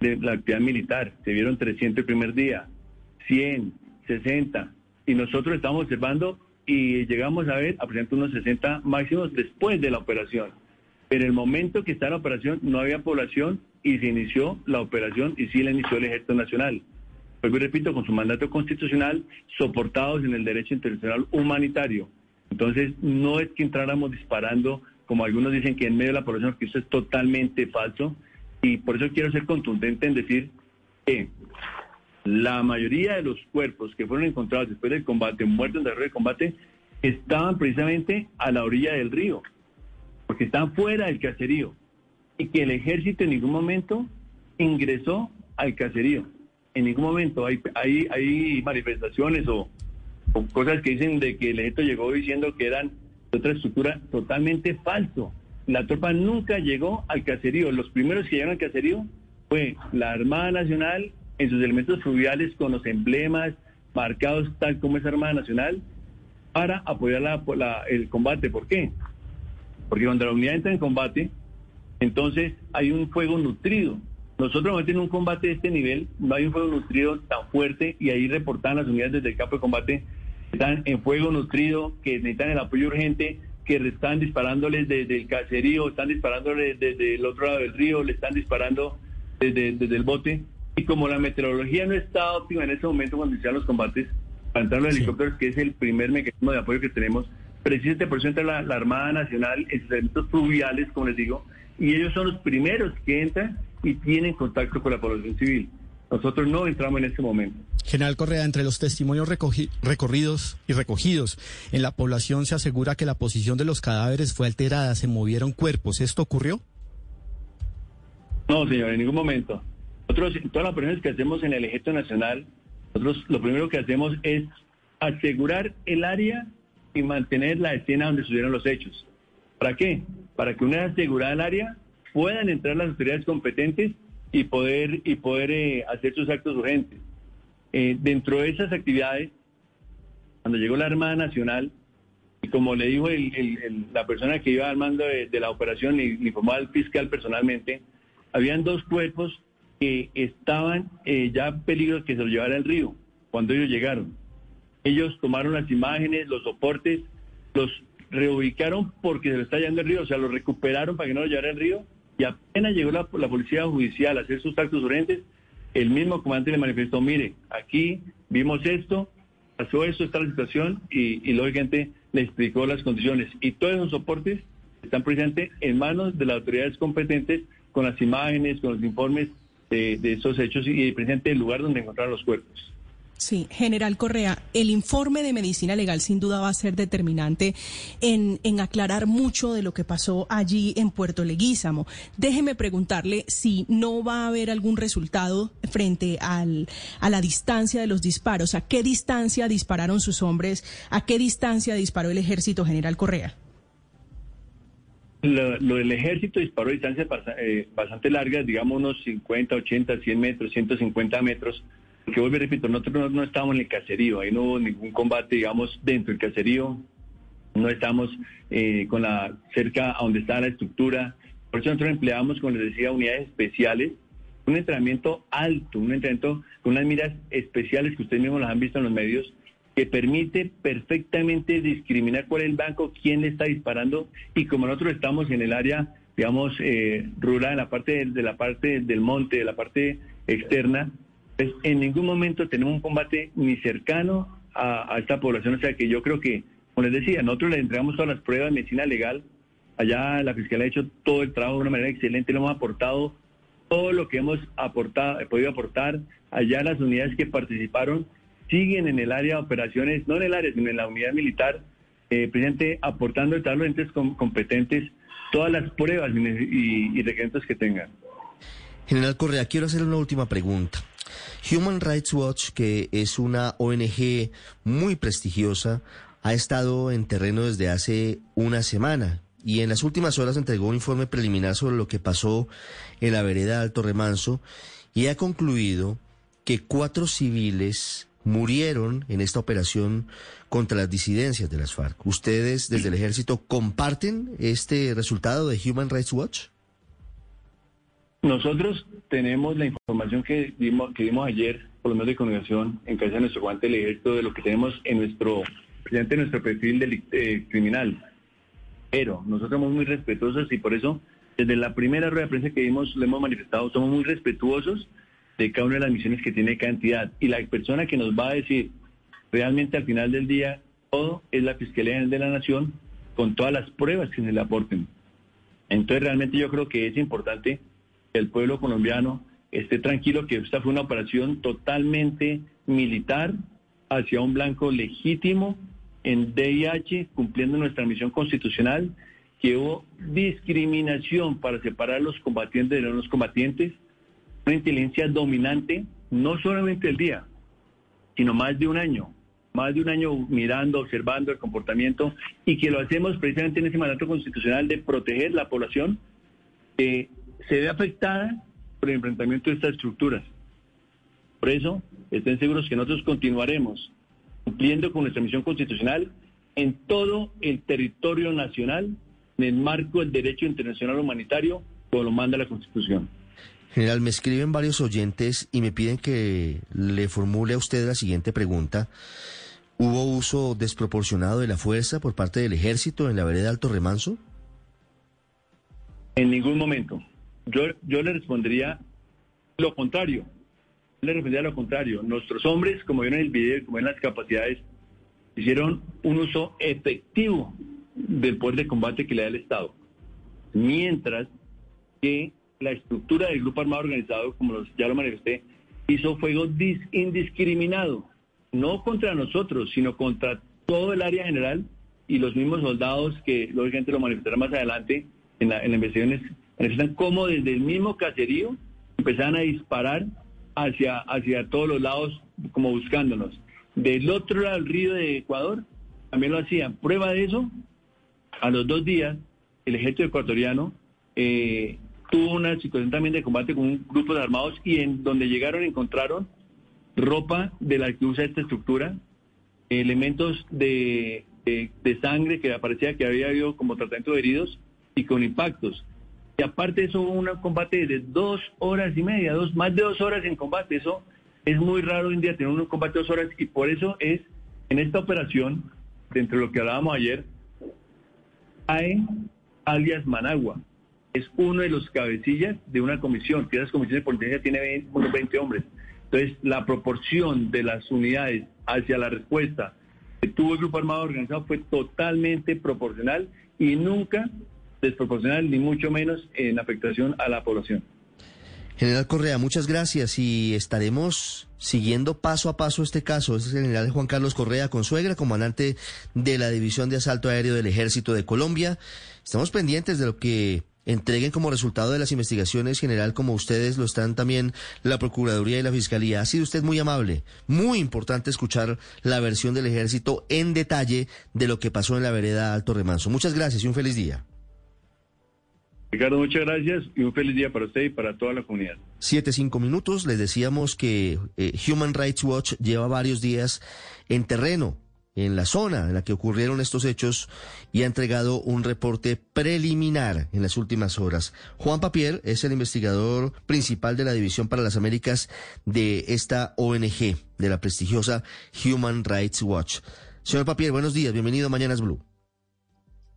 [0.00, 1.12] de la actividad militar.
[1.24, 2.66] Se vieron 300 el primer día,
[3.26, 3.72] 100,
[4.06, 4.72] 60
[5.06, 9.98] y nosotros estamos observando y llegamos a ver aproximadamente unos 60 máximos después de la
[9.98, 10.50] operación.
[11.08, 14.80] Pero en el momento que está la operación no había población y se inició la
[14.80, 16.82] operación y sí la inició el Ejército Nacional.
[17.40, 19.22] Pues repito, con su mandato constitucional,
[19.56, 22.08] soportados en el derecho internacional humanitario.
[22.50, 26.56] Entonces, no es que entráramos disparando, como algunos dicen que en medio de la población,
[26.58, 28.16] que eso es totalmente falso.
[28.62, 30.50] Y por eso quiero ser contundente en decir
[31.04, 31.28] que
[32.24, 36.10] la mayoría de los cuerpos que fueron encontrados después del combate, muertos en el de
[36.10, 36.54] combate,
[37.02, 39.42] estaban precisamente a la orilla del río.
[40.26, 41.72] porque están fuera del caserío
[42.36, 44.06] y que el ejército en ningún momento
[44.58, 46.26] ingresó al caserío.
[46.74, 49.68] En ningún momento hay, hay, hay manifestaciones o,
[50.52, 52.90] cosas que dicen de que el ejército llegó diciendo que eran
[53.32, 55.32] de otra estructura totalmente falso.
[55.66, 57.72] La tropa nunca llegó al caserío.
[57.72, 59.06] Los primeros que llegaron al caserío
[59.48, 63.54] fue la Armada Nacional en sus elementos fluviales con los emblemas
[63.94, 65.80] marcados tal como es Armada Nacional
[66.52, 68.50] para apoyar la, el combate.
[68.50, 68.90] ¿Por qué?
[69.88, 71.30] Porque cuando la unidad entra en combate,
[72.00, 73.98] entonces hay un fuego nutrido.
[74.38, 78.10] Nosotros en un combate de este nivel no hay un fuego nutrido tan fuerte y
[78.10, 80.04] ahí reportan las unidades desde el campo de combate
[80.52, 85.88] están en fuego nutrido, que necesitan el apoyo urgente, que están disparándoles desde el caserío,
[85.88, 88.98] están disparándoles desde el otro lado del río, le están disparando
[89.40, 90.44] desde, desde el bote.
[90.76, 94.08] Y como la meteorología no está óptima en ese momento cuando inician los combates,
[94.52, 97.28] para entrar los helicópteros, que es el primer mecanismo de apoyo que tenemos,
[97.62, 101.44] precisamente por eso entra la, la Armada Nacional en sus eventos fluviales, como les digo,
[101.78, 105.70] y ellos son los primeros que entran y tienen contacto con la población civil.
[106.10, 107.56] Nosotros no entramos en ese momento.
[107.84, 111.38] General Correa, entre los testimonios recorridos y recogidos
[111.70, 115.52] en la población se asegura que la posición de los cadáveres fue alterada, se movieron
[115.52, 116.00] cuerpos.
[116.00, 116.60] ¿Esto ocurrió?
[118.48, 119.62] No, señor, en ningún momento.
[120.08, 122.46] Nosotros, todas las operaciones que hacemos en el Ejército Nacional,
[122.94, 124.44] nosotros lo primero que hacemos es
[124.98, 126.46] asegurar el área
[126.94, 129.06] y mantener la escena donde sucedieron los hechos.
[129.58, 130.02] ¿Para qué?
[130.34, 131.76] Para que una vez asegurada el área,
[132.16, 133.92] puedan entrar las autoridades competentes
[134.32, 136.98] y poder, y poder eh, hacer sus actos urgentes.
[137.74, 139.32] Eh, dentro de esas actividades,
[140.40, 141.70] cuando llegó la Armada Nacional,
[142.40, 143.08] y como le dijo
[143.92, 147.82] la persona que iba al mando de, la operación y informó al fiscal personalmente,
[148.32, 149.38] habían dos cuerpos
[149.78, 152.94] que estaban eh, ya en peligro de que se los llevara el río
[153.30, 154.16] cuando ellos llegaron.
[154.84, 157.02] Ellos tomaron las imágenes, los soportes,
[157.52, 157.70] los
[158.10, 161.20] reubicaron porque se lo está llevando el río, o sea, los recuperaron para que no
[161.20, 161.84] lo llevara el río
[162.18, 165.20] y apenas llegó la, policía judicial a hacer sus actos urgentes,
[165.74, 168.00] el mismo comandante le manifestó, mire, aquí
[168.30, 169.10] vimos esto,
[169.56, 173.28] pasó esto, está la situación, y, y lógicamente le explicó las condiciones.
[173.40, 174.40] Y todos esos soportes
[174.82, 179.28] están presentes en manos de las autoridades competentes con las imágenes, con los informes
[179.68, 182.72] de, de esos hechos y presente el lugar donde encontraron los cuerpos.
[183.18, 187.54] Sí, general Correa, el informe de medicina legal sin duda va a ser determinante
[188.02, 191.86] en, en, aclarar mucho de lo que pasó allí en Puerto Leguízamo.
[192.18, 196.68] Déjeme preguntarle si no va a haber algún resultado frente al,
[197.00, 198.54] a la distancia de los disparos.
[198.54, 200.62] ¿A qué distancia dispararon sus hombres?
[200.90, 203.34] ¿A qué distancia disparó el ejército, general Correa?
[205.22, 210.52] Lo, del ejército disparó a distancias eh, bastante largas, digamos unos 50, 80, 100 metros,
[210.52, 211.64] 150 metros
[212.06, 215.34] porque vuelvo y repito, nosotros no, estábamos en el caserío, ahí no hubo ningún combate,
[215.34, 216.78] digamos, dentro del caserío,
[217.56, 218.08] no estamos
[218.48, 221.16] eh, con la cerca a donde está la estructura.
[221.50, 223.92] Por eso nosotros empleamos, como les decía, unidades especiales,
[224.46, 228.78] un entrenamiento alto, un entrenamiento con unas miras especiales que ustedes mismos las han visto
[228.78, 229.34] en los medios,
[229.74, 234.92] que permite perfectamente discriminar cuál es el banco, quién le está disparando, y como nosotros
[234.92, 239.38] estamos en el área, digamos, eh, rural, en la parte de la parte del monte,
[239.38, 240.92] de la parte externa,
[241.36, 245.54] pues, en ningún momento tenemos un combate ni cercano a, esta población.
[245.54, 246.44] O sea que yo creo que,
[246.74, 249.22] como les decía, nosotros le entregamos todas las pruebas de medicina legal.
[249.76, 253.14] Allá la Fiscalía ha hecho todo el trabajo de una manera excelente, lo hemos aportado
[253.68, 256.00] todo lo que hemos aportado, podido aportar.
[256.30, 258.06] Allá las unidades que participaron
[258.48, 261.62] siguen en el área de operaciones, no en el área, sino en la unidad militar,
[262.10, 264.90] eh, presente aportando a los entes competentes
[265.32, 267.90] todas las pruebas y, y requerimientos que tengan.
[268.86, 270.78] General Correa, quiero hacerle una última pregunta.
[271.50, 274.30] Human Rights Watch, que es una ONG
[274.64, 275.82] muy prestigiosa,
[276.22, 280.74] ha estado en terreno desde hace una semana y en las últimas horas entregó un
[280.74, 282.48] informe preliminar sobre lo que pasó
[283.00, 284.40] en la vereda Alto Remanso
[284.92, 285.98] y ha concluido
[286.44, 290.08] que cuatro civiles murieron en esta operación
[290.48, 292.04] contra las disidencias de las FARC.
[292.04, 296.46] ¿Ustedes desde el ejército comparten este resultado de Human Rights Watch?
[298.22, 302.96] Nosotros tenemos la información que dimos, que dimos ayer por los medios de comunicación en
[302.96, 305.42] casa de nuestro guante del ejército de lo que tenemos en nuestro,
[305.82, 308.02] presente nuestro perfil eh, criminal.
[308.90, 311.00] Pero nosotros somos muy respetuosos y por eso
[311.36, 314.88] desde la primera rueda de prensa que dimos, lo hemos manifestado, somos muy respetuosos
[315.38, 317.12] de cada una de las misiones que tiene cada entidad.
[317.20, 318.70] Y la persona que nos va a decir
[319.30, 322.72] realmente al final del día todo es la Fiscalía de la Nación
[323.14, 324.86] con todas las pruebas que se le aporten.
[325.68, 327.60] Entonces realmente yo creo que es importante
[328.18, 333.34] el pueblo colombiano esté tranquilo que esta fue una operación totalmente militar
[333.88, 335.56] hacia un blanco legítimo
[336.02, 338.94] en DIH, cumpliendo nuestra misión constitucional
[339.40, 343.72] que hubo discriminación para separar los combatientes de los combatientes,
[344.46, 347.24] una inteligencia dominante, no solamente el día,
[348.16, 349.12] sino más de un año,
[349.52, 353.78] más de un año mirando, observando el comportamiento y que lo hacemos precisamente en ese
[353.78, 355.98] mandato constitucional de proteger la población
[356.76, 357.08] que
[357.48, 358.42] se ve afectada
[358.80, 360.22] por el enfrentamiento de estas estructuras.
[361.40, 363.92] Por eso, estén seguros que nosotros continuaremos
[364.44, 366.12] cumpliendo con nuestra misión constitucional
[366.54, 368.96] en todo el territorio nacional
[369.38, 373.08] en el marco del derecho internacional humanitario, como lo manda la Constitución.
[373.74, 378.32] General, me escriben varios oyentes y me piden que le formule a usted la siguiente
[378.32, 378.88] pregunta.
[379.78, 384.16] ¿Hubo uso desproporcionado de la fuerza por parte del ejército en la vereda Alto Remanso?
[386.14, 387.02] En ningún momento.
[387.46, 388.80] Yo, yo le respondería
[389.58, 390.24] lo contrario.
[391.00, 392.02] Le respondería lo contrario.
[392.02, 394.58] Nuestros hombres, como vieron en el video, como ven las capacidades,
[395.36, 397.54] hicieron un uso efectivo
[397.94, 399.74] del poder de combate que le da el Estado.
[400.52, 401.28] Mientras
[402.00, 405.42] que la estructura del grupo armado organizado, como ya lo manifesté,
[405.88, 406.46] hizo fuego
[406.92, 408.08] indiscriminado,
[408.52, 411.64] no contra nosotros, sino contra todo el área general
[412.08, 415.06] y los mismos soldados que lógicamente lo manifestarán más adelante
[415.40, 416.22] en la, en investigaciones,
[416.58, 418.56] necesitan como desde el mismo caserío
[418.98, 420.06] empezaban a disparar
[420.54, 423.38] hacia, hacia todos los lados como buscándonos.
[423.74, 425.64] Del otro lado del río de Ecuador
[426.10, 426.76] también lo hacían.
[426.76, 427.50] Prueba de eso,
[428.40, 429.16] a los dos días,
[429.66, 430.72] el ejército ecuatoriano
[431.14, 431.78] eh,
[432.10, 435.62] tuvo una situación también de combate con un grupo de armados y en donde llegaron
[435.62, 436.28] encontraron
[436.96, 438.96] ropa de la que usa esta estructura,
[439.68, 444.58] elementos de, de, sangre que aparecía que había habido como tratamiento de heridos
[444.94, 445.84] y con impactos.
[446.38, 450.24] Y aparte eso un combate de dos horas y media, dos, más de dos horas
[450.24, 450.76] en combate.
[450.76, 451.02] Eso
[451.44, 453.96] es muy raro hoy en día tener un combate de dos horas y por eso
[454.00, 454.20] es
[454.68, 455.70] en esta operación,
[456.12, 457.24] dentro de lo que hablábamos ayer,
[458.66, 459.06] hay
[459.64, 460.60] alias Managua.
[461.12, 465.10] Es uno de los cabecillas de una comisión, que esa comisión de policía tiene 20,
[465.10, 465.64] 20 hombres.
[466.04, 469.74] Entonces, la proporción de las unidades hacia la respuesta
[470.20, 474.28] que tuvo el grupo armado organizado fue totalmente proporcional y nunca
[474.86, 477.82] desproporcional, ni mucho menos en afectación a la población.
[478.76, 483.36] General Correa, muchas gracias y estaremos siguiendo paso a paso este caso.
[483.36, 485.76] Es el general Juan Carlos Correa Consuegra, comandante
[486.14, 488.78] de la División de Asalto Aéreo del Ejército de Colombia.
[489.24, 493.84] Estamos pendientes de lo que entreguen como resultado de las investigaciones general, como ustedes lo
[493.84, 496.20] están también la Procuraduría y la Fiscalía.
[496.20, 497.24] Ha sido usted muy amable.
[497.46, 502.10] Muy importante escuchar la versión del Ejército en detalle de lo que pasó en la
[502.10, 503.08] vereda Alto Remanso.
[503.08, 504.24] Muchas gracias y un feliz día.
[505.96, 508.74] Ricardo, muchas gracias y un feliz día para usted y para toda la comunidad.
[508.98, 510.04] Siete, cinco minutos.
[510.04, 513.62] Les decíamos que eh, Human Rights Watch lleva varios días
[514.10, 514.76] en terreno,
[515.14, 517.30] en la zona en la que ocurrieron estos hechos
[517.72, 521.32] y ha entregado un reporte preliminar en las últimas horas.
[521.56, 525.30] Juan Papier es el investigador principal de la División para las Américas
[525.64, 528.22] de esta ONG, de la prestigiosa
[528.66, 529.78] Human Rights Watch.
[530.24, 531.14] Señor Papier, buenos días.
[531.14, 532.02] Bienvenido a Mañanas Blue.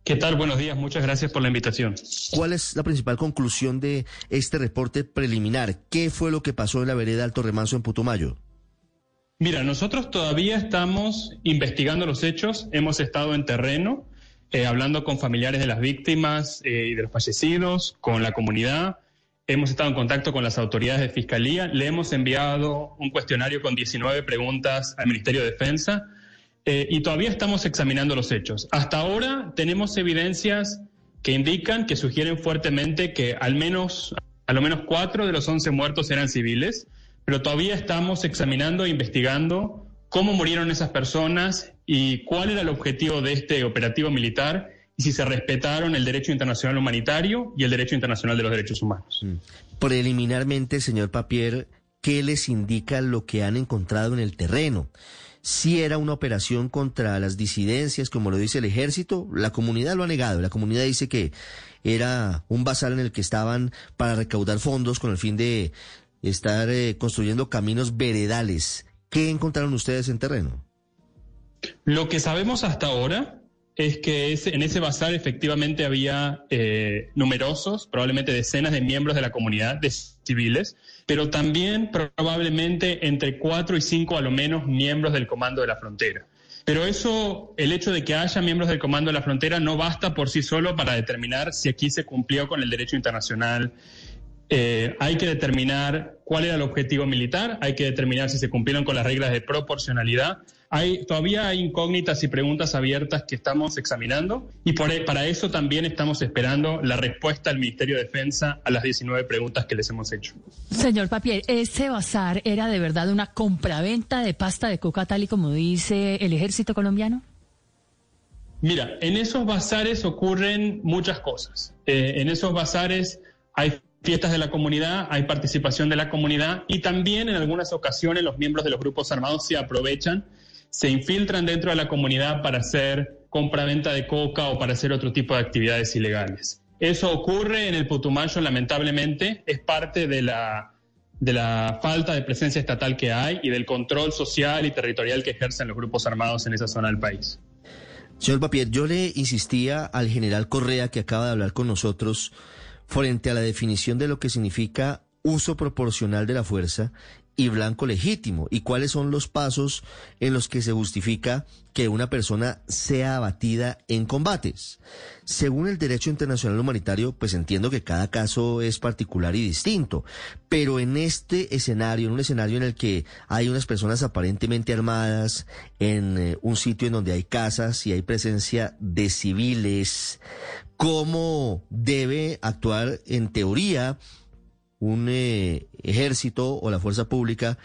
[0.04, 0.34] ¿Qué tal?
[0.34, 1.94] Buenos días, muchas gracias por la invitación.
[2.32, 5.76] ¿Cuál es la principal conclusión de este reporte preliminar?
[5.90, 8.36] ¿Qué fue lo que pasó en la vereda Alto Remanso en Putumayo?
[9.38, 14.06] Mira, nosotros todavía estamos investigando los hechos, hemos estado en terreno,
[14.52, 18.98] eh, hablando con familiares de las víctimas eh, y de los fallecidos, con la comunidad,
[19.46, 23.74] hemos estado en contacto con las autoridades de Fiscalía, le hemos enviado un cuestionario con
[23.74, 26.06] 19 preguntas al Ministerio de Defensa
[26.72, 28.68] eh, y todavía estamos examinando los hechos.
[28.70, 30.80] Hasta ahora tenemos evidencias
[31.20, 34.14] que indican, que sugieren fuertemente que al menos,
[34.46, 36.86] a lo menos cuatro de los once muertos eran civiles,
[37.24, 43.20] pero todavía estamos examinando e investigando cómo murieron esas personas y cuál era el objetivo
[43.20, 47.96] de este operativo militar y si se respetaron el derecho internacional humanitario y el derecho
[47.96, 49.22] internacional de los derechos humanos.
[49.24, 49.34] Mm.
[49.80, 51.66] Preliminarmente, señor Papier,
[52.00, 54.88] ¿qué les indica lo que han encontrado en el terreno?
[55.42, 59.28] si era una operación contra las disidencias, como lo dice el ejército.
[59.32, 60.40] La comunidad lo ha negado.
[60.40, 61.32] La comunidad dice que
[61.82, 65.72] era un bazar en el que estaban para recaudar fondos con el fin de
[66.22, 68.86] estar eh, construyendo caminos veredales.
[69.08, 70.64] ¿Qué encontraron ustedes en terreno?
[71.84, 73.39] Lo que sabemos hasta ahora
[73.80, 79.30] es que en ese bazar efectivamente había eh, numerosos, probablemente decenas de miembros de la
[79.30, 85.26] comunidad, de civiles, pero también probablemente entre cuatro y cinco a lo menos miembros del
[85.26, 86.26] Comando de la Frontera.
[86.66, 90.12] Pero eso, el hecho de que haya miembros del Comando de la Frontera no basta
[90.12, 93.72] por sí solo para determinar si aquí se cumplió con el derecho internacional.
[94.50, 98.84] Eh, hay que determinar cuál era el objetivo militar, hay que determinar si se cumplieron
[98.84, 100.38] con las reglas de proporcionalidad,
[100.72, 105.50] hay, todavía hay incógnitas y preguntas abiertas que estamos examinando y por, e, para eso
[105.50, 109.90] también estamos esperando la respuesta del Ministerio de Defensa a las 19 preguntas que les
[109.90, 110.34] hemos hecho.
[110.70, 115.26] Señor Papier, ¿ese bazar era de verdad una compraventa de pasta de coca tal y
[115.26, 117.22] como dice el ejército colombiano?
[118.60, 121.74] Mira, en esos bazares ocurren muchas cosas.
[121.86, 123.18] Eh, en esos bazares
[123.54, 128.22] hay fiestas de la comunidad, hay participación de la comunidad y también en algunas ocasiones
[128.22, 130.24] los miembros de los grupos armados se aprovechan
[130.70, 135.12] se infiltran dentro de la comunidad para hacer compra-venta de coca o para hacer otro
[135.12, 136.62] tipo de actividades ilegales.
[136.80, 140.72] Eso ocurre en el Putumayo, lamentablemente, es parte de la,
[141.20, 145.30] de la falta de presencia estatal que hay y del control social y territorial que
[145.30, 147.38] ejercen los grupos armados en esa zona del país.
[148.18, 152.32] Señor Papier, yo le insistía al general Correa que acaba de hablar con nosotros
[152.86, 156.92] frente a la definición de lo que significa uso proporcional de la fuerza
[157.40, 159.82] y blanco legítimo y cuáles son los pasos
[160.20, 164.78] en los que se justifica que una persona sea abatida en combates.
[165.24, 170.04] Según el derecho internacional humanitario, pues entiendo que cada caso es particular y distinto,
[170.50, 175.46] pero en este escenario, en un escenario en el que hay unas personas aparentemente armadas,
[175.78, 180.20] en eh, un sitio en donde hay casas y hay presencia de civiles,
[180.76, 183.98] ¿cómo debe actuar en teoría
[184.80, 187.58] un eh, ejército o la fuerza pública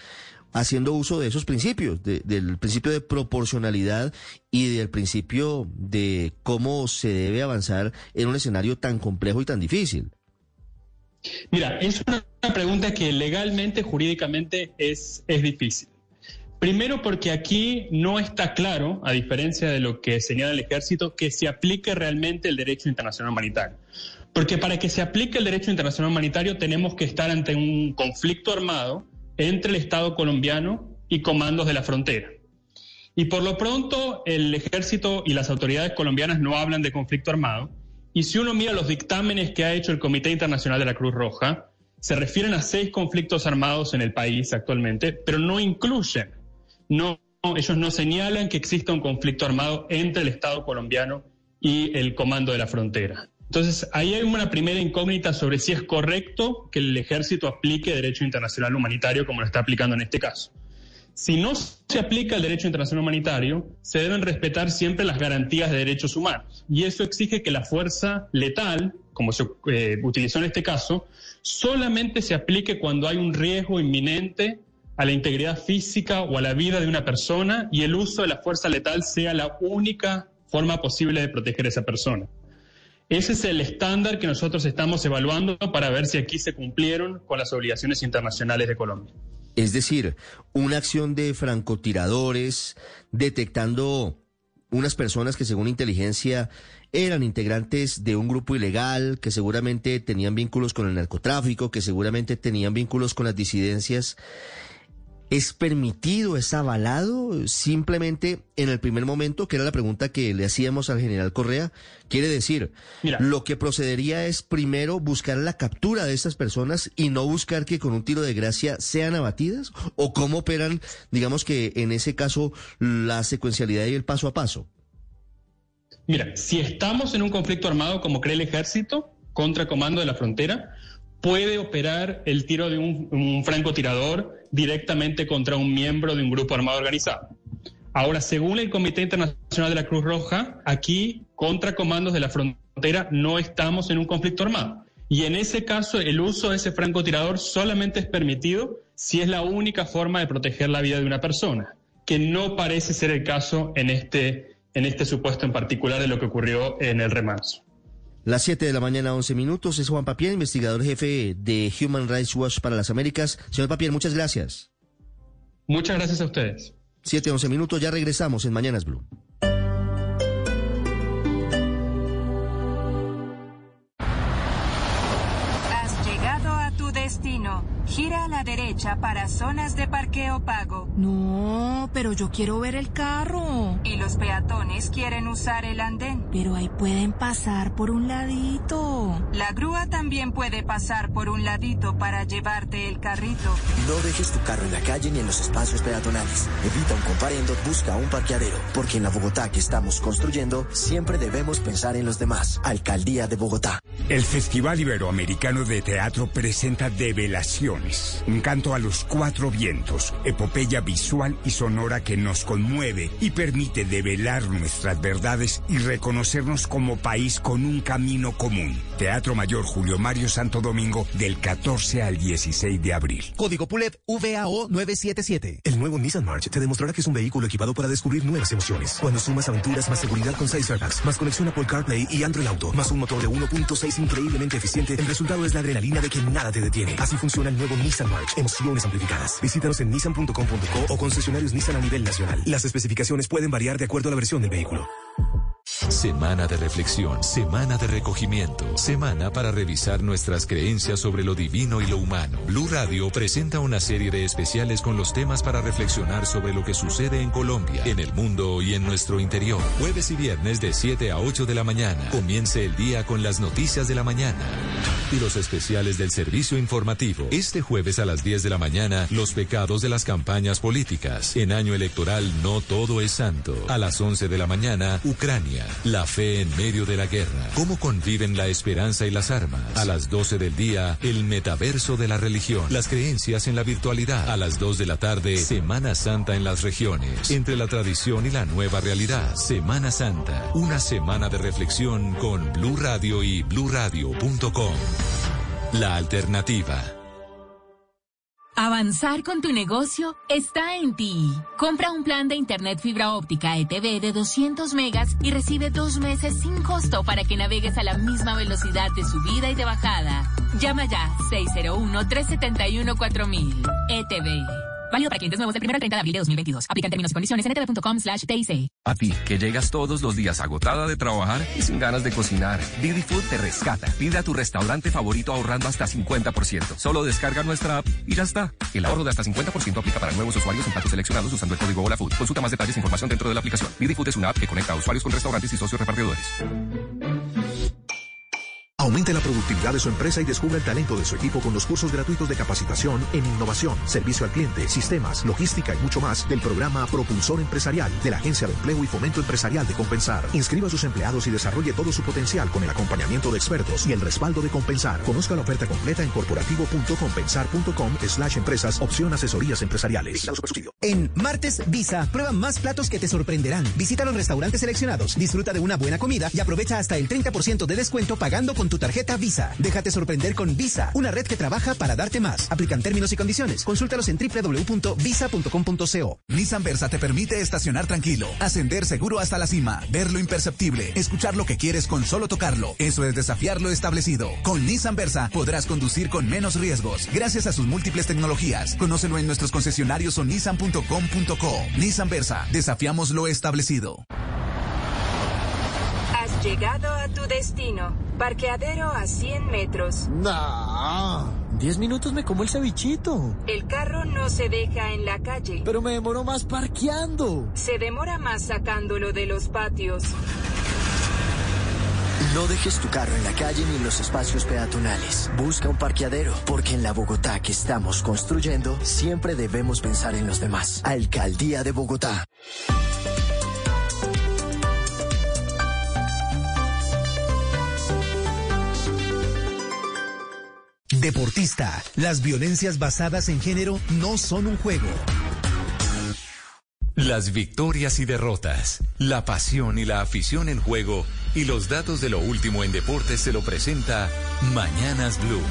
[0.53, 4.13] haciendo uso de esos principios, del principio de proporcionalidad
[4.51, 9.59] y del principio de cómo se debe avanzar en un escenario tan complejo y tan
[9.59, 10.11] difícil.
[11.51, 15.89] Mira, es una pregunta que legalmente, jurídicamente es, es difícil.
[16.59, 21.31] Primero porque aquí no está claro, a diferencia de lo que señala el ejército, que
[21.31, 23.77] se aplique realmente el derecho internacional humanitario.
[24.35, 28.51] Porque para que se aplique el derecho internacional humanitario tenemos que estar ante un conflicto
[28.51, 29.07] armado
[29.37, 32.27] entre el Estado colombiano y comandos de la frontera.
[33.15, 37.69] Y por lo pronto el ejército y las autoridades colombianas no hablan de conflicto armado.
[38.11, 41.13] Y si uno mira los dictámenes que ha hecho el Comité Internacional de la Cruz
[41.13, 41.69] Roja,
[42.01, 46.31] se refieren a seis conflictos armados en el país actualmente, pero no incluyen,
[46.89, 47.21] no,
[47.55, 51.23] ellos no señalan que exista un conflicto armado entre el Estado colombiano
[51.61, 53.29] y el comando de la frontera.
[53.47, 58.23] Entonces, ahí hay una primera incógnita sobre si es correcto que el ejército aplique derecho
[58.23, 60.51] internacional humanitario como lo está aplicando en este caso.
[61.13, 65.77] Si no se aplica el derecho internacional humanitario, se deben respetar siempre las garantías de
[65.77, 66.65] derechos humanos.
[66.69, 71.07] Y eso exige que la fuerza letal, como se eh, utilizó en este caso,
[71.41, 74.59] solamente se aplique cuando hay un riesgo inminente
[74.97, 78.27] a la integridad física o a la vida de una persona y el uso de
[78.27, 82.27] la fuerza letal sea la única forma posible de proteger a esa persona.
[83.09, 87.37] Ese es el estándar que nosotros estamos evaluando para ver si aquí se cumplieron con
[87.37, 89.13] las obligaciones internacionales de Colombia.
[89.55, 90.15] Es decir,
[90.53, 92.75] una acción de francotiradores
[93.11, 94.19] detectando
[94.71, 96.49] unas personas que según inteligencia
[96.91, 102.37] eran integrantes de un grupo ilegal, que seguramente tenían vínculos con el narcotráfico, que seguramente
[102.37, 104.17] tenían vínculos con las disidencias
[105.35, 110.45] ¿Es permitido, es avalado simplemente en el primer momento, que era la pregunta que le
[110.45, 111.73] hacíamos al general Correa?
[112.07, 112.71] Quiere decir,
[113.19, 117.79] lo que procedería es primero buscar la captura de estas personas y no buscar que
[117.79, 119.73] con un tiro de gracia sean abatidas?
[119.97, 120.79] ¿O cómo operan,
[121.11, 124.69] digamos que en ese caso, la secuencialidad y el paso a paso?
[126.07, 130.15] Mira, si estamos en un conflicto armado como cree el ejército contra comando de la
[130.15, 130.77] frontera,
[131.25, 136.77] puede operar el tiro de un, francotirador directamente contra un miembro de un grupo armado
[136.77, 137.27] organizado.
[137.93, 143.09] Ahora, según el Comité Internacional de la Cruz Roja, aquí, contra comandos de la frontera,
[143.11, 144.85] no estamos en un conflicto armado.
[145.09, 149.41] Y en ese caso, el uso de ese francotirador solamente es permitido si es la
[149.41, 151.75] única forma de proteger la vida de una persona,
[152.05, 156.17] que no parece ser el caso en este, en este supuesto en particular de lo
[156.17, 157.64] que ocurrió en el remanso.
[158.25, 159.77] Las 7 de la mañana, 11 minutos.
[159.77, 163.37] Es Juan Papier, investigador jefe de Human Rights Watch para las Américas.
[163.51, 164.71] Señor Papier, muchas gracias.
[165.67, 166.73] Muchas gracias a ustedes.
[167.03, 167.79] 7, 11 minutos.
[167.79, 169.05] Ya regresamos en Mañanas Blue.
[177.95, 180.89] Gira a la derecha para zonas de parqueo pago.
[180.97, 183.79] No, pero yo quiero ver el carro.
[183.85, 186.25] Y los peatones quieren usar el andén.
[186.29, 189.17] Pero ahí pueden pasar por un ladito.
[189.31, 193.55] La grúa también puede pasar por un ladito para llevarte el carrito.
[193.87, 196.49] No dejes tu carro en la calle ni en los espacios peatonales.
[196.65, 198.57] Evita un comparendo, busca un parqueadero.
[198.73, 202.59] Porque en la Bogotá que estamos construyendo, siempre debemos pensar en los demás.
[202.65, 203.79] Alcaldía de Bogotá.
[204.09, 207.13] El Festival Iberoamericano de Teatro presenta de
[208.27, 213.85] Un canto a los cuatro vientos, epopeya visual y sonora que nos conmueve y permite
[213.85, 218.79] develar nuestras verdades y reconocernos como país con un camino común.
[218.97, 223.33] Teatro Mayor Julio Mario Santo Domingo del 14 al 16 de abril.
[223.35, 225.61] Código PULEP VAO 977.
[225.63, 228.97] El nuevo Nissan March te demostrará que es un vehículo equipado para descubrir nuevas emociones.
[228.99, 232.73] Cuando sumas aventuras más seguridad con 6 airbags, más conexión Apple CarPlay y Android Auto,
[232.73, 236.51] más un motor de 1.6 increíblemente eficiente, el resultado es la adrenalina de que nada
[236.51, 236.95] te detiene.
[236.99, 238.37] Así funciona el nuevo Nissan March.
[238.37, 239.39] Emociones amplificadas.
[239.41, 242.41] Visítanos en nissan.com.co o concesionarios Nissan a nivel nacional.
[242.45, 244.87] Las especificaciones pueden variar de acuerdo a la versión del vehículo.
[246.05, 251.87] Semana de reflexión, semana de recogimiento, semana para revisar nuestras creencias sobre lo divino y
[251.87, 252.37] lo humano.
[252.45, 256.75] Blue Radio presenta una serie de especiales con los temas para reflexionar sobre lo que
[256.75, 259.59] sucede en Colombia, en el mundo y en nuestro interior.
[259.79, 262.07] Jueves y viernes de 7 a 8 de la mañana.
[262.11, 264.45] Comience el día con las noticias de la mañana
[265.11, 267.27] y los especiales del servicio informativo.
[267.31, 271.35] Este jueves a las 10 de la mañana, los pecados de las campañas políticas.
[271.35, 273.55] En año electoral no todo es santo.
[273.69, 275.65] A las 11 de la mañana, Ucrania.
[275.83, 277.49] La fe en medio de la guerra.
[277.55, 279.61] Cómo conviven la esperanza y las armas.
[279.75, 282.65] A las 12 del día, el metaverso de la religión.
[282.69, 284.29] Las creencias en la virtualidad.
[284.29, 287.31] A las 2 de la tarde, Semana Santa en las regiones.
[287.31, 289.35] Entre la tradición y la nueva realidad.
[289.35, 290.51] Semana Santa.
[290.53, 294.73] Una semana de reflexión con Blue Radio y bluradio.com.
[295.73, 297.04] La alternativa.
[298.57, 301.29] Avanzar con tu negocio está en ti.
[301.57, 306.39] Compra un plan de Internet fibra óptica ETV de 200 megas y recibe dos meses
[306.39, 310.33] sin costo para que navegues a la misma velocidad de subida y de bajada.
[310.57, 313.61] Llama ya 601-371-4000.
[313.89, 314.64] ETV.
[314.95, 316.67] Válido para clientes nuevos del 1 al 30 de abril de 2022.
[316.69, 318.23] Aplican términos y condiciones en etv.com slash.
[318.85, 322.61] A ti, que llegas todos los días agotada de trabajar y sin ganas de cocinar.
[322.81, 323.87] Didi Food te rescata.
[323.99, 326.77] Pide a tu restaurante favorito ahorrando hasta 50%.
[326.77, 328.53] Solo descarga nuestra app y ya está.
[328.73, 331.83] El ahorro de hasta 50% aplica para nuevos usuarios en platos seleccionados usando el código
[331.83, 332.13] HolaFood.
[332.13, 333.69] Consulta más detalles e información dentro de la aplicación.
[333.77, 336.25] Didi Food es una app que conecta a usuarios con restaurantes y socios repartidores.
[338.85, 341.65] Aumente la productividad de su empresa y descubra el talento de su equipo con los
[341.65, 346.39] cursos gratuitos de capacitación en innovación, servicio al cliente, sistemas, logística y mucho más del
[346.39, 350.23] programa Propulsor Empresarial de la Agencia de Empleo y Fomento Empresarial de Compensar.
[350.33, 353.91] Inscriba a sus empleados y desarrolle todo su potencial con el acompañamiento de expertos y
[353.91, 355.01] el respaldo de Compensar.
[355.01, 360.29] Conozca la oferta completa en corporativo.compensar.com slash empresas opción asesorías empresariales.
[360.81, 363.65] En Martes Visa, prueba más platos que te sorprenderán.
[363.77, 367.75] Visita los restaurantes seleccionados, disfruta de una buena comida y aprovecha hasta el 30% de
[367.75, 369.53] descuento pagando con tu tarjeta Visa.
[369.59, 372.51] Déjate sorprender con Visa, una red que trabaja para darte más.
[372.51, 373.63] Aplican términos y condiciones.
[373.63, 376.19] Consúltalos en www.visa.com.co.
[376.27, 381.35] Nissan Versa te permite estacionar tranquilo, ascender seguro hasta la cima, ver lo imperceptible, escuchar
[381.35, 382.75] lo que quieres con solo tocarlo.
[382.79, 384.29] Eso es desafiar lo establecido.
[384.43, 388.75] Con Nissan Versa podrás conducir con menos riesgos gracias a sus múltiples tecnologías.
[388.75, 391.53] Conócelo en nuestros concesionarios o nissan.com.co.
[391.77, 394.05] Nissan Versa, desafiamos lo establecido.
[396.45, 397.91] Llegado a tu destino.
[398.19, 400.07] Parqueadero a 100 metros.
[400.09, 403.35] No, 10 minutos me como el cevichito.
[403.47, 405.63] El carro no se deja en la calle.
[405.65, 407.49] Pero me demoro más parqueando.
[407.55, 410.03] Se demora más sacándolo de los patios.
[412.35, 415.31] No dejes tu carro en la calle ni en los espacios peatonales.
[415.37, 420.39] Busca un parqueadero, porque en la Bogotá que estamos construyendo, siempre debemos pensar en los
[420.39, 420.81] demás.
[420.83, 422.25] Alcaldía de Bogotá.
[430.99, 434.87] Deportista, las violencias basadas en género no son un juego.
[436.95, 442.09] Las victorias y derrotas, la pasión y la afición en juego y los datos de
[442.09, 444.09] lo último en deportes se lo presenta
[444.53, 445.43] Mañanas Blue.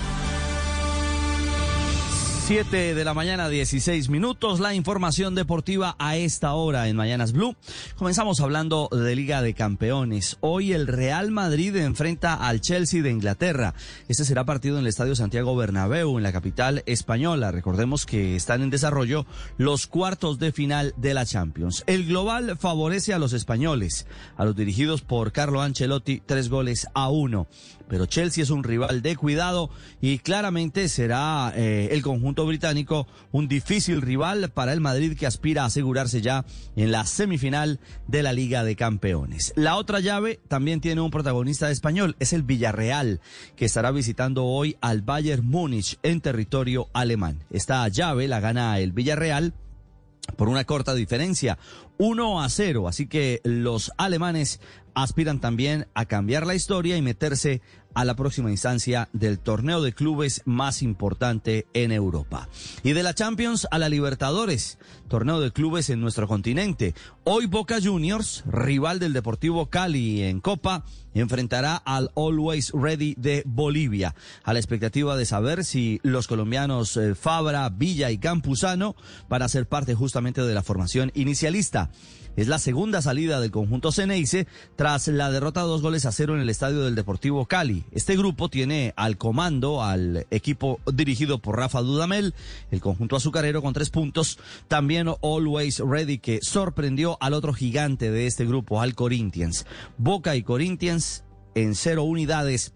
[2.47, 4.61] 7 de la mañana, 16 minutos.
[4.61, 7.57] La información deportiva a esta hora en Mañanas Blue.
[7.97, 10.37] Comenzamos hablando de Liga de Campeones.
[10.41, 13.73] Hoy el Real Madrid enfrenta al Chelsea de Inglaterra.
[14.09, 17.51] Este será partido en el Estadio Santiago Bernabéu, en la capital española.
[17.51, 19.25] Recordemos que están en desarrollo
[19.57, 21.83] los cuartos de final de la Champions.
[21.87, 27.09] El global favorece a los españoles, a los dirigidos por Carlo Ancelotti, tres goles a
[27.09, 27.47] uno.
[27.89, 29.71] Pero Chelsea es un rival de cuidado
[30.01, 35.63] y claramente será eh, el conjunto británico un difícil rival para el Madrid que aspira
[35.63, 36.45] a asegurarse ya
[36.77, 39.53] en la semifinal de la Liga de Campeones.
[39.57, 43.21] La otra llave también tiene un protagonista español, es el Villarreal,
[43.57, 47.45] que estará visitando hoy al Bayern Múnich en territorio alemán.
[47.51, 49.55] Esta llave la gana el Villarreal
[50.37, 51.59] por una corta diferencia,
[51.99, 52.89] 1 a 0.
[52.89, 54.61] Así que los alemanes
[54.95, 57.61] aspiran también a cambiar la historia y meterse
[57.95, 62.49] a la próxima instancia del torneo de clubes más importante en Europa.
[62.83, 66.95] Y de la Champions a la Libertadores, torneo de clubes en nuestro continente.
[67.27, 74.15] Hoy Boca Juniors, rival del Deportivo Cali en Copa, enfrentará al Always Ready de Bolivia,
[74.43, 78.95] a la expectativa de saber si los colombianos eh, Fabra, Villa y Campuzano
[79.31, 81.89] van a ser parte justamente de la formación inicialista.
[82.37, 86.41] Es la segunda salida del conjunto Ceneice tras la derrota dos goles a cero en
[86.41, 87.85] el estadio del Deportivo Cali.
[87.93, 92.35] Este grupo tiene al comando al equipo dirigido por Rafa Dudamel,
[92.73, 94.41] el conjunto azucarero con tres puntos.
[94.67, 99.67] También Always Ready que sorprendió al otro gigante de este grupo, al Corinthians.
[99.99, 102.75] Boca y Corinthians en cero unidades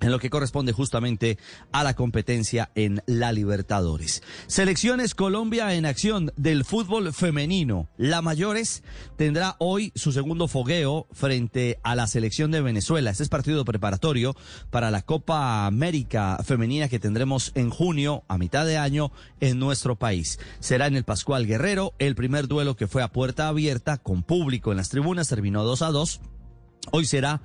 [0.00, 1.38] en lo que corresponde justamente
[1.72, 4.22] a la competencia en la Libertadores.
[4.46, 7.88] Selecciones Colombia en acción del fútbol femenino.
[7.96, 8.82] La Mayores
[9.16, 13.10] tendrá hoy su segundo fogueo frente a la selección de Venezuela.
[13.10, 14.36] Este es partido preparatorio
[14.70, 19.96] para la Copa América femenina que tendremos en junio, a mitad de año, en nuestro
[19.96, 20.38] país.
[20.60, 24.70] Será en el Pascual Guerrero, el primer duelo que fue a puerta abierta con público
[24.70, 26.20] en las tribunas, terminó 2 a 2.
[26.92, 27.40] Hoy será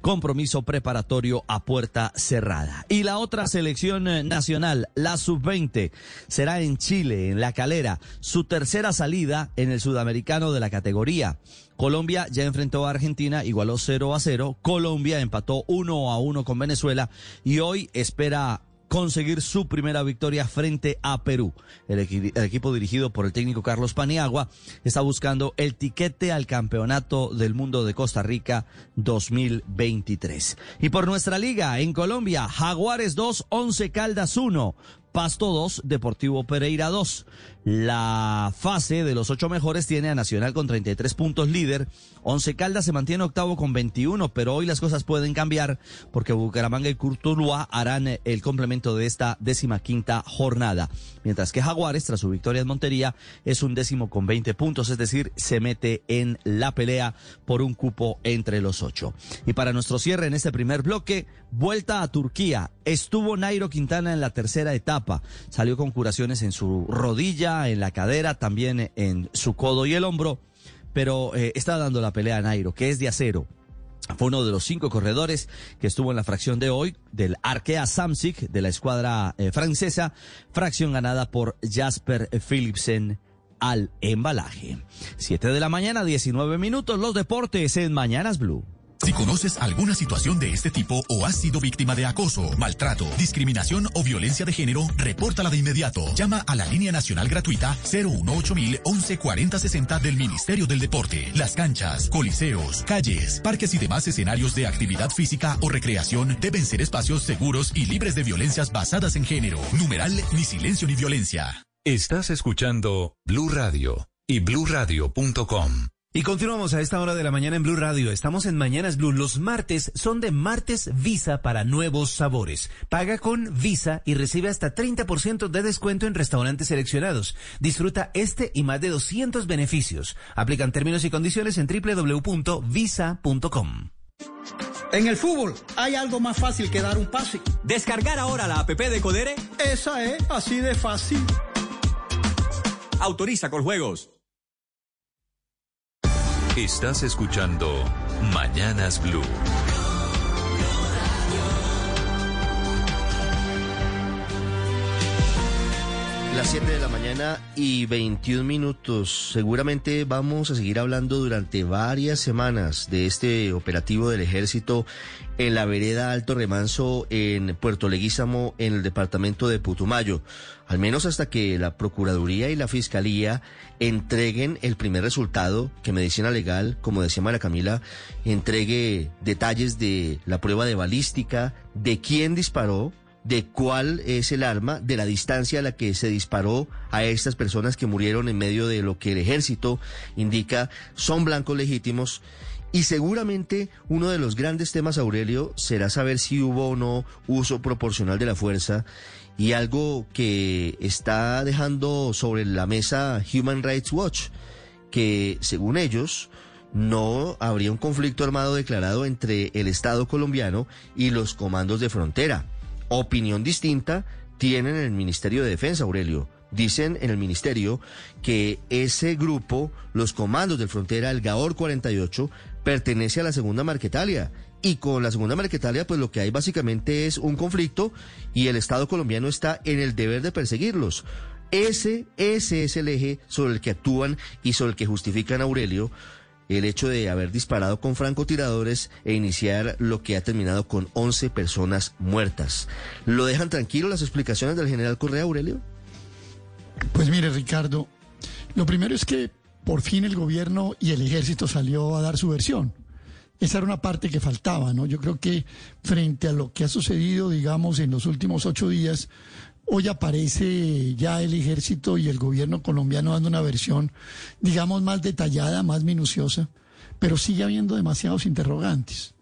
[0.00, 2.86] compromiso preparatorio a puerta cerrada.
[2.88, 5.90] Y la otra selección eh, nacional, la sub-20,
[6.28, 11.38] será en Chile, en La Calera, su tercera salida en el sudamericano de la categoría.
[11.76, 14.56] Colombia ya enfrentó a Argentina, igualó 0 a 0.
[14.62, 17.10] Colombia empató 1 a 1 con Venezuela
[17.44, 21.52] y hoy espera conseguir su primera victoria frente a Perú.
[21.88, 24.48] El, equipo dirigido por el técnico Carlos Paniagua
[24.84, 28.66] está buscando el tiquete al Campeonato del Mundo de Costa Rica
[28.96, 30.56] 2023.
[30.80, 34.74] Y por nuestra liga, en Colombia, Jaguares 2, 11 Caldas 1.
[35.16, 37.24] Pasto 2, Deportivo Pereira 2.
[37.64, 41.88] La fase de los ocho mejores tiene a Nacional con 33 puntos líder.
[42.22, 45.78] Once Caldas se mantiene octavo con 21, pero hoy las cosas pueden cambiar
[46.12, 50.90] porque Bucaramanga y Curtulúa harán el complemento de esta décima quinta jornada.
[51.24, 53.14] Mientras que Jaguares, tras su victoria en Montería,
[53.46, 57.14] es un décimo con 20 puntos, es decir, se mete en la pelea
[57.46, 59.14] por un cupo entre los ocho.
[59.46, 62.70] Y para nuestro cierre en este primer bloque, vuelta a Turquía.
[62.84, 65.22] Estuvo Nairo Quintana en la tercera etapa.
[65.48, 70.04] Salió con curaciones en su rodilla en la cadera, también en su codo y el
[70.04, 70.38] hombro,
[70.92, 73.46] pero eh, está dando la pelea a Nairo, que es de acero.
[74.16, 75.48] Fue uno de los cinco corredores
[75.80, 80.14] que estuvo en la fracción de hoy del Arkea Samsic de la escuadra eh, francesa,
[80.52, 83.18] fracción ganada por Jasper Philipsen
[83.58, 84.78] al embalaje.
[85.16, 88.64] Siete de la mañana, 19 minutos, los deportes en Mañanas Blue.
[89.04, 93.88] Si conoces alguna situación de este tipo o has sido víctima de acoso, maltrato, discriminación
[93.94, 96.14] o violencia de género, repórtala de inmediato.
[96.14, 101.30] Llama a la línea nacional gratuita 018 11 40 60 del Ministerio del Deporte.
[101.34, 106.80] Las canchas, coliseos, calles, parques y demás escenarios de actividad física o recreación deben ser
[106.80, 109.60] espacios seguros y libres de violencias basadas en género.
[109.72, 111.62] Numeral ni silencio ni violencia.
[111.84, 115.86] Estás escuchando Blue Radio y bluradio.com.
[116.16, 118.10] Y continuamos a esta hora de la mañana en Blue Radio.
[118.10, 119.12] Estamos en Mañanas Blue.
[119.12, 122.70] Los martes son de martes Visa para nuevos sabores.
[122.88, 127.36] Paga con Visa y recibe hasta 30% de descuento en restaurantes seleccionados.
[127.60, 130.16] Disfruta este y más de 200 beneficios.
[130.34, 132.30] Aplican términos y condiciones en www.visa.com.
[134.92, 137.42] En el fútbol hay algo más fácil que dar un pase.
[137.62, 139.34] Descargar ahora la app de Codere.
[139.62, 141.22] Esa es así de fácil.
[143.00, 144.15] Autoriza con juegos.
[146.56, 147.68] Estás escuchando
[148.32, 149.20] Mañanas Blue.
[156.46, 159.30] Las 7 de la mañana y 21 minutos.
[159.32, 164.86] Seguramente vamos a seguir hablando durante varias semanas de este operativo del ejército
[165.38, 170.22] en la vereda Alto Remanso en Puerto Leguízamo en el departamento de Putumayo
[170.68, 173.42] al menos hasta que la Procuraduría y la Fiscalía
[173.78, 177.82] entreguen el primer resultado, que Medicina Legal, como decía Mara Camila,
[178.24, 182.92] entregue detalles de la prueba de balística, de quién disparó,
[183.26, 187.34] de cuál es el arma, de la distancia a la que se disparó a estas
[187.34, 189.80] personas que murieron en medio de lo que el ejército
[190.16, 192.22] indica son blancos legítimos.
[192.70, 197.62] Y seguramente uno de los grandes temas, Aurelio, será saber si hubo o no uso
[197.62, 198.84] proporcional de la fuerza
[199.36, 204.28] y algo que está dejando sobre la mesa Human Rights Watch,
[204.90, 206.30] que según ellos
[206.72, 212.46] no habría un conflicto armado declarado entre el Estado colombiano y los comandos de frontera.
[212.88, 214.04] Opinión distinta
[214.38, 216.28] tienen en el Ministerio de Defensa, Aurelio.
[216.50, 217.80] Dicen en el ministerio
[218.22, 222.30] que ese grupo, los comandos de frontera, el GAOR 48,
[222.62, 224.30] pertenece a la segunda Marquetalia
[224.62, 227.92] y con la segunda Marquetalia, pues lo que hay básicamente es un conflicto
[228.32, 231.04] y el Estado colombiano está en el deber de perseguirlos.
[231.50, 235.44] Ese, ese es el eje sobre el que actúan y sobre el que justifican a
[235.44, 235.90] Aurelio
[236.48, 241.30] el hecho de haber disparado con francotiradores e iniciar lo que ha terminado con 11
[241.30, 242.68] personas muertas.
[243.04, 245.60] ¿Lo dejan tranquilo las explicaciones del general Correa, Aurelio?
[246.92, 247.88] Pues mire, Ricardo,
[248.54, 249.30] lo primero es que
[249.64, 252.72] por fin el gobierno y el ejército salió a dar su versión.
[253.38, 254.86] Esa era una parte que faltaba, ¿no?
[254.86, 255.44] Yo creo que
[255.82, 259.10] frente a lo que ha sucedido, digamos, en los últimos ocho días,
[259.66, 263.92] hoy aparece ya el ejército y el gobierno colombiano dando una versión,
[264.40, 266.48] digamos, más detallada, más minuciosa,
[266.98, 269.14] pero sigue habiendo demasiados interrogantes.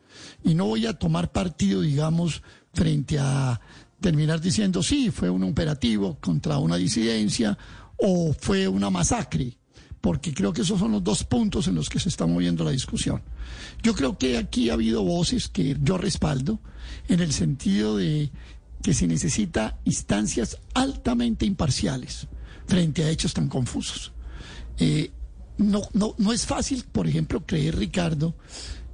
[0.42, 2.42] Y no voy a tomar partido, digamos,
[2.72, 3.60] frente a
[4.00, 7.56] terminar diciendo, sí, fue un operativo contra una disidencia
[7.96, 9.56] o fue una masacre
[10.04, 12.72] porque creo que esos son los dos puntos en los que se está moviendo la
[12.72, 13.22] discusión.
[13.82, 16.60] Yo creo que aquí ha habido voces que yo respaldo
[17.08, 18.30] en el sentido de
[18.84, 22.28] que se necesita instancias altamente imparciales
[22.66, 24.12] frente a hechos tan confusos.
[24.76, 25.10] Eh,
[25.56, 28.34] no, no, no es fácil, por ejemplo, creer, Ricardo,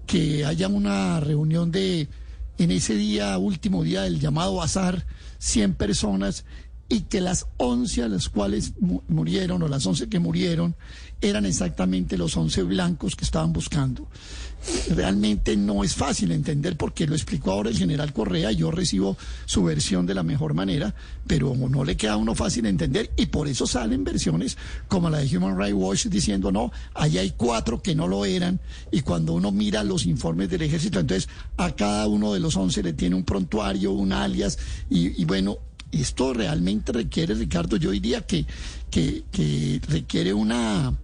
[0.07, 2.09] que haya una reunión de,
[2.59, 5.07] en ese día, último día del llamado azar,
[5.38, 6.45] 100 personas
[6.91, 8.72] y que las 11 a las cuales
[9.09, 10.74] murieron o las 11 que murieron
[11.20, 14.09] eran exactamente los 11 blancos que estaban buscando.
[14.91, 19.16] Realmente no es fácil entender porque lo explicó ahora el general Correa, yo recibo
[19.47, 20.93] su versión de la mejor manera,
[21.28, 25.18] pero no le queda a uno fácil entender y por eso salen versiones como la
[25.18, 28.59] de Human Rights Watch diciendo no, ahí hay cuatro que no lo eran
[28.91, 32.82] y cuando uno mira los informes del ejército, entonces a cada uno de los 11
[32.82, 34.59] le tiene un prontuario, un alias
[34.91, 35.59] y, y bueno,
[35.93, 38.47] esto realmente requiere, Ricardo, yo diría que,
[38.91, 40.95] que, requiere una,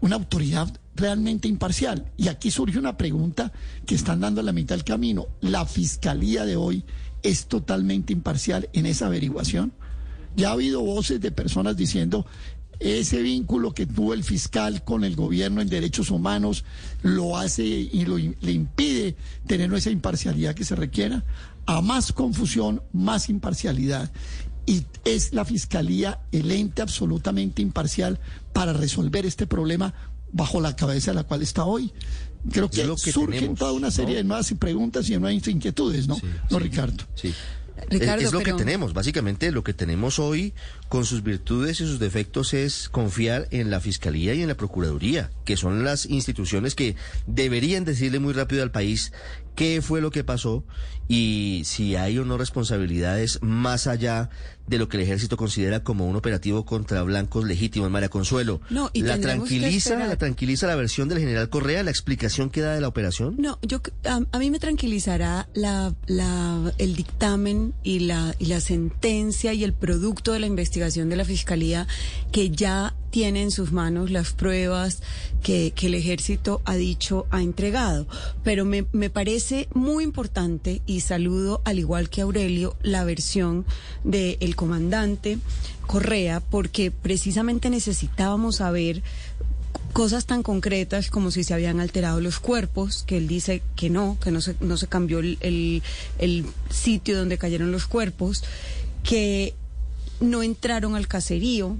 [0.00, 2.10] una autoridad realmente imparcial.
[2.16, 3.52] Y aquí surge una pregunta
[3.86, 5.26] que están dando a la mitad del camino.
[5.40, 6.84] ¿La fiscalía de hoy
[7.22, 9.72] es totalmente imparcial en esa averiguación?
[10.36, 12.26] Ya ha habido voces de personas diciendo
[12.80, 16.64] ese vínculo que tuvo el fiscal con el gobierno en derechos humanos
[17.02, 19.16] lo hace y lo, le impide
[19.46, 21.24] tener esa imparcialidad que se requiera
[21.68, 24.10] a más confusión, más imparcialidad.
[24.64, 28.18] Y es la Fiscalía el ente absolutamente imparcial
[28.54, 29.92] para resolver este problema
[30.32, 31.92] bajo la cabeza de la cual está hoy.
[32.50, 36.16] Creo que, surgen toda una serie de nuevas preguntas y de nuevas inquietudes, ¿no?
[36.50, 37.04] ¿No, Ricardo?
[37.14, 37.34] Sí.
[37.90, 40.54] es, lo que tenemos, básicamente lo que tenemos hoy
[40.88, 45.30] con sus virtudes y sus defectos es confiar en la Fiscalía y en la Procuraduría,
[45.44, 46.96] que son las instituciones que
[47.26, 49.12] deberían decirle muy rápido al país
[49.58, 50.64] qué fue lo que pasó
[51.08, 54.30] y si hay o no responsabilidades más allá
[54.68, 58.60] de lo que el ejército considera como un operativo contra blancos legítimos, María Consuelo.
[58.68, 62.74] No, y ¿La tranquiliza, la tranquiliza la versión del general Correa, la explicación que da
[62.74, 63.36] de la operación?
[63.38, 69.54] No, yo a, mí me tranquilizará la, la, el dictamen y la, y la sentencia
[69.54, 71.88] y el producto de la investigación de la fiscalía
[72.30, 75.02] que ya tiene en sus manos las pruebas
[75.42, 78.06] que, que el ejército ha dicho, ha entregado.
[78.44, 83.64] Pero me, me parece muy importante y saludo, al igual que Aurelio, la versión
[84.04, 85.38] del comandante
[85.86, 89.02] Correa, porque precisamente necesitábamos saber
[89.92, 94.18] cosas tan concretas como si se habían alterado los cuerpos, que él dice que no,
[94.22, 95.82] que no se, no se cambió el, el,
[96.18, 98.44] el sitio donde cayeron los cuerpos,
[99.02, 99.54] que
[100.20, 101.76] no entraron al caserío,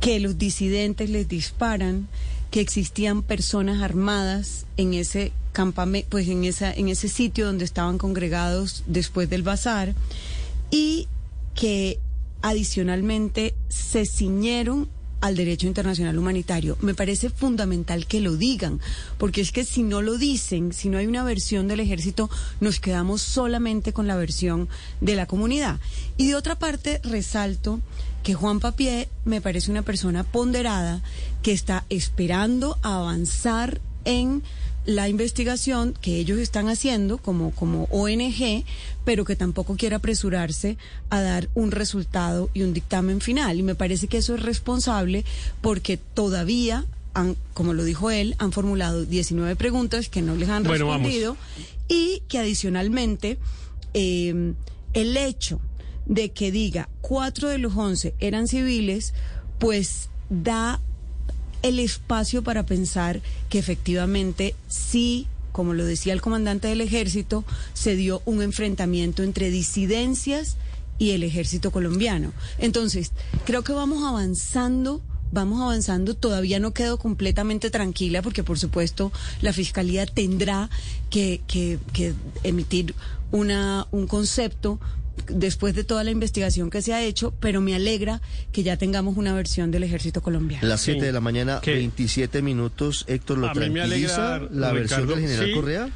[0.00, 2.08] que los disidentes les disparan,
[2.50, 7.98] que existían personas armadas en ese campamento, pues en esa, en ese sitio donde estaban
[7.98, 9.94] congregados después del bazar,
[10.70, 11.08] y
[11.54, 11.98] que
[12.42, 14.88] adicionalmente se ciñeron
[15.20, 16.78] al derecho internacional humanitario.
[16.80, 18.80] Me parece fundamental que lo digan,
[19.18, 22.30] porque es que si no lo dicen, si no hay una versión del ejército,
[22.60, 24.68] nos quedamos solamente con la versión
[25.00, 25.78] de la comunidad.
[26.16, 27.80] Y de otra parte, resalto
[28.22, 31.02] que Juan Papié me parece una persona ponderada
[31.42, 34.42] que está esperando avanzar en
[34.86, 38.64] la investigación que ellos están haciendo como, como ONG,
[39.04, 40.78] pero que tampoco quiere apresurarse
[41.10, 43.58] a dar un resultado y un dictamen final.
[43.58, 45.24] Y me parece que eso es responsable
[45.60, 50.64] porque todavía, han, como lo dijo él, han formulado 19 preguntas que no les han
[50.64, 51.36] respondido
[51.88, 53.38] y que adicionalmente
[53.94, 54.54] eh,
[54.94, 55.60] el hecho
[56.06, 59.12] de que diga cuatro de los once eran civiles,
[59.58, 60.80] pues da
[61.62, 67.44] el espacio para pensar que efectivamente sí, como lo decía el comandante del ejército,
[67.74, 70.56] se dio un enfrentamiento entre disidencias
[70.98, 72.32] y el ejército colombiano.
[72.58, 73.12] Entonces,
[73.44, 75.02] creo que vamos avanzando
[75.32, 76.14] vamos avanzando.
[76.14, 80.70] Todavía no quedo completamente tranquila porque, por supuesto, la Fiscalía tendrá
[81.08, 82.94] que, que, que emitir
[83.30, 84.80] una, un concepto
[85.28, 88.20] después de toda la investigación que se ha hecho, pero me alegra
[88.52, 90.66] que ya tengamos una versión del ejército colombiano.
[90.66, 95.06] Las 7 de la mañana, 27 minutos, Héctor, ¿lo A mí me alegra, la versión
[95.06, 95.54] del general sí.
[95.54, 95.88] Correa?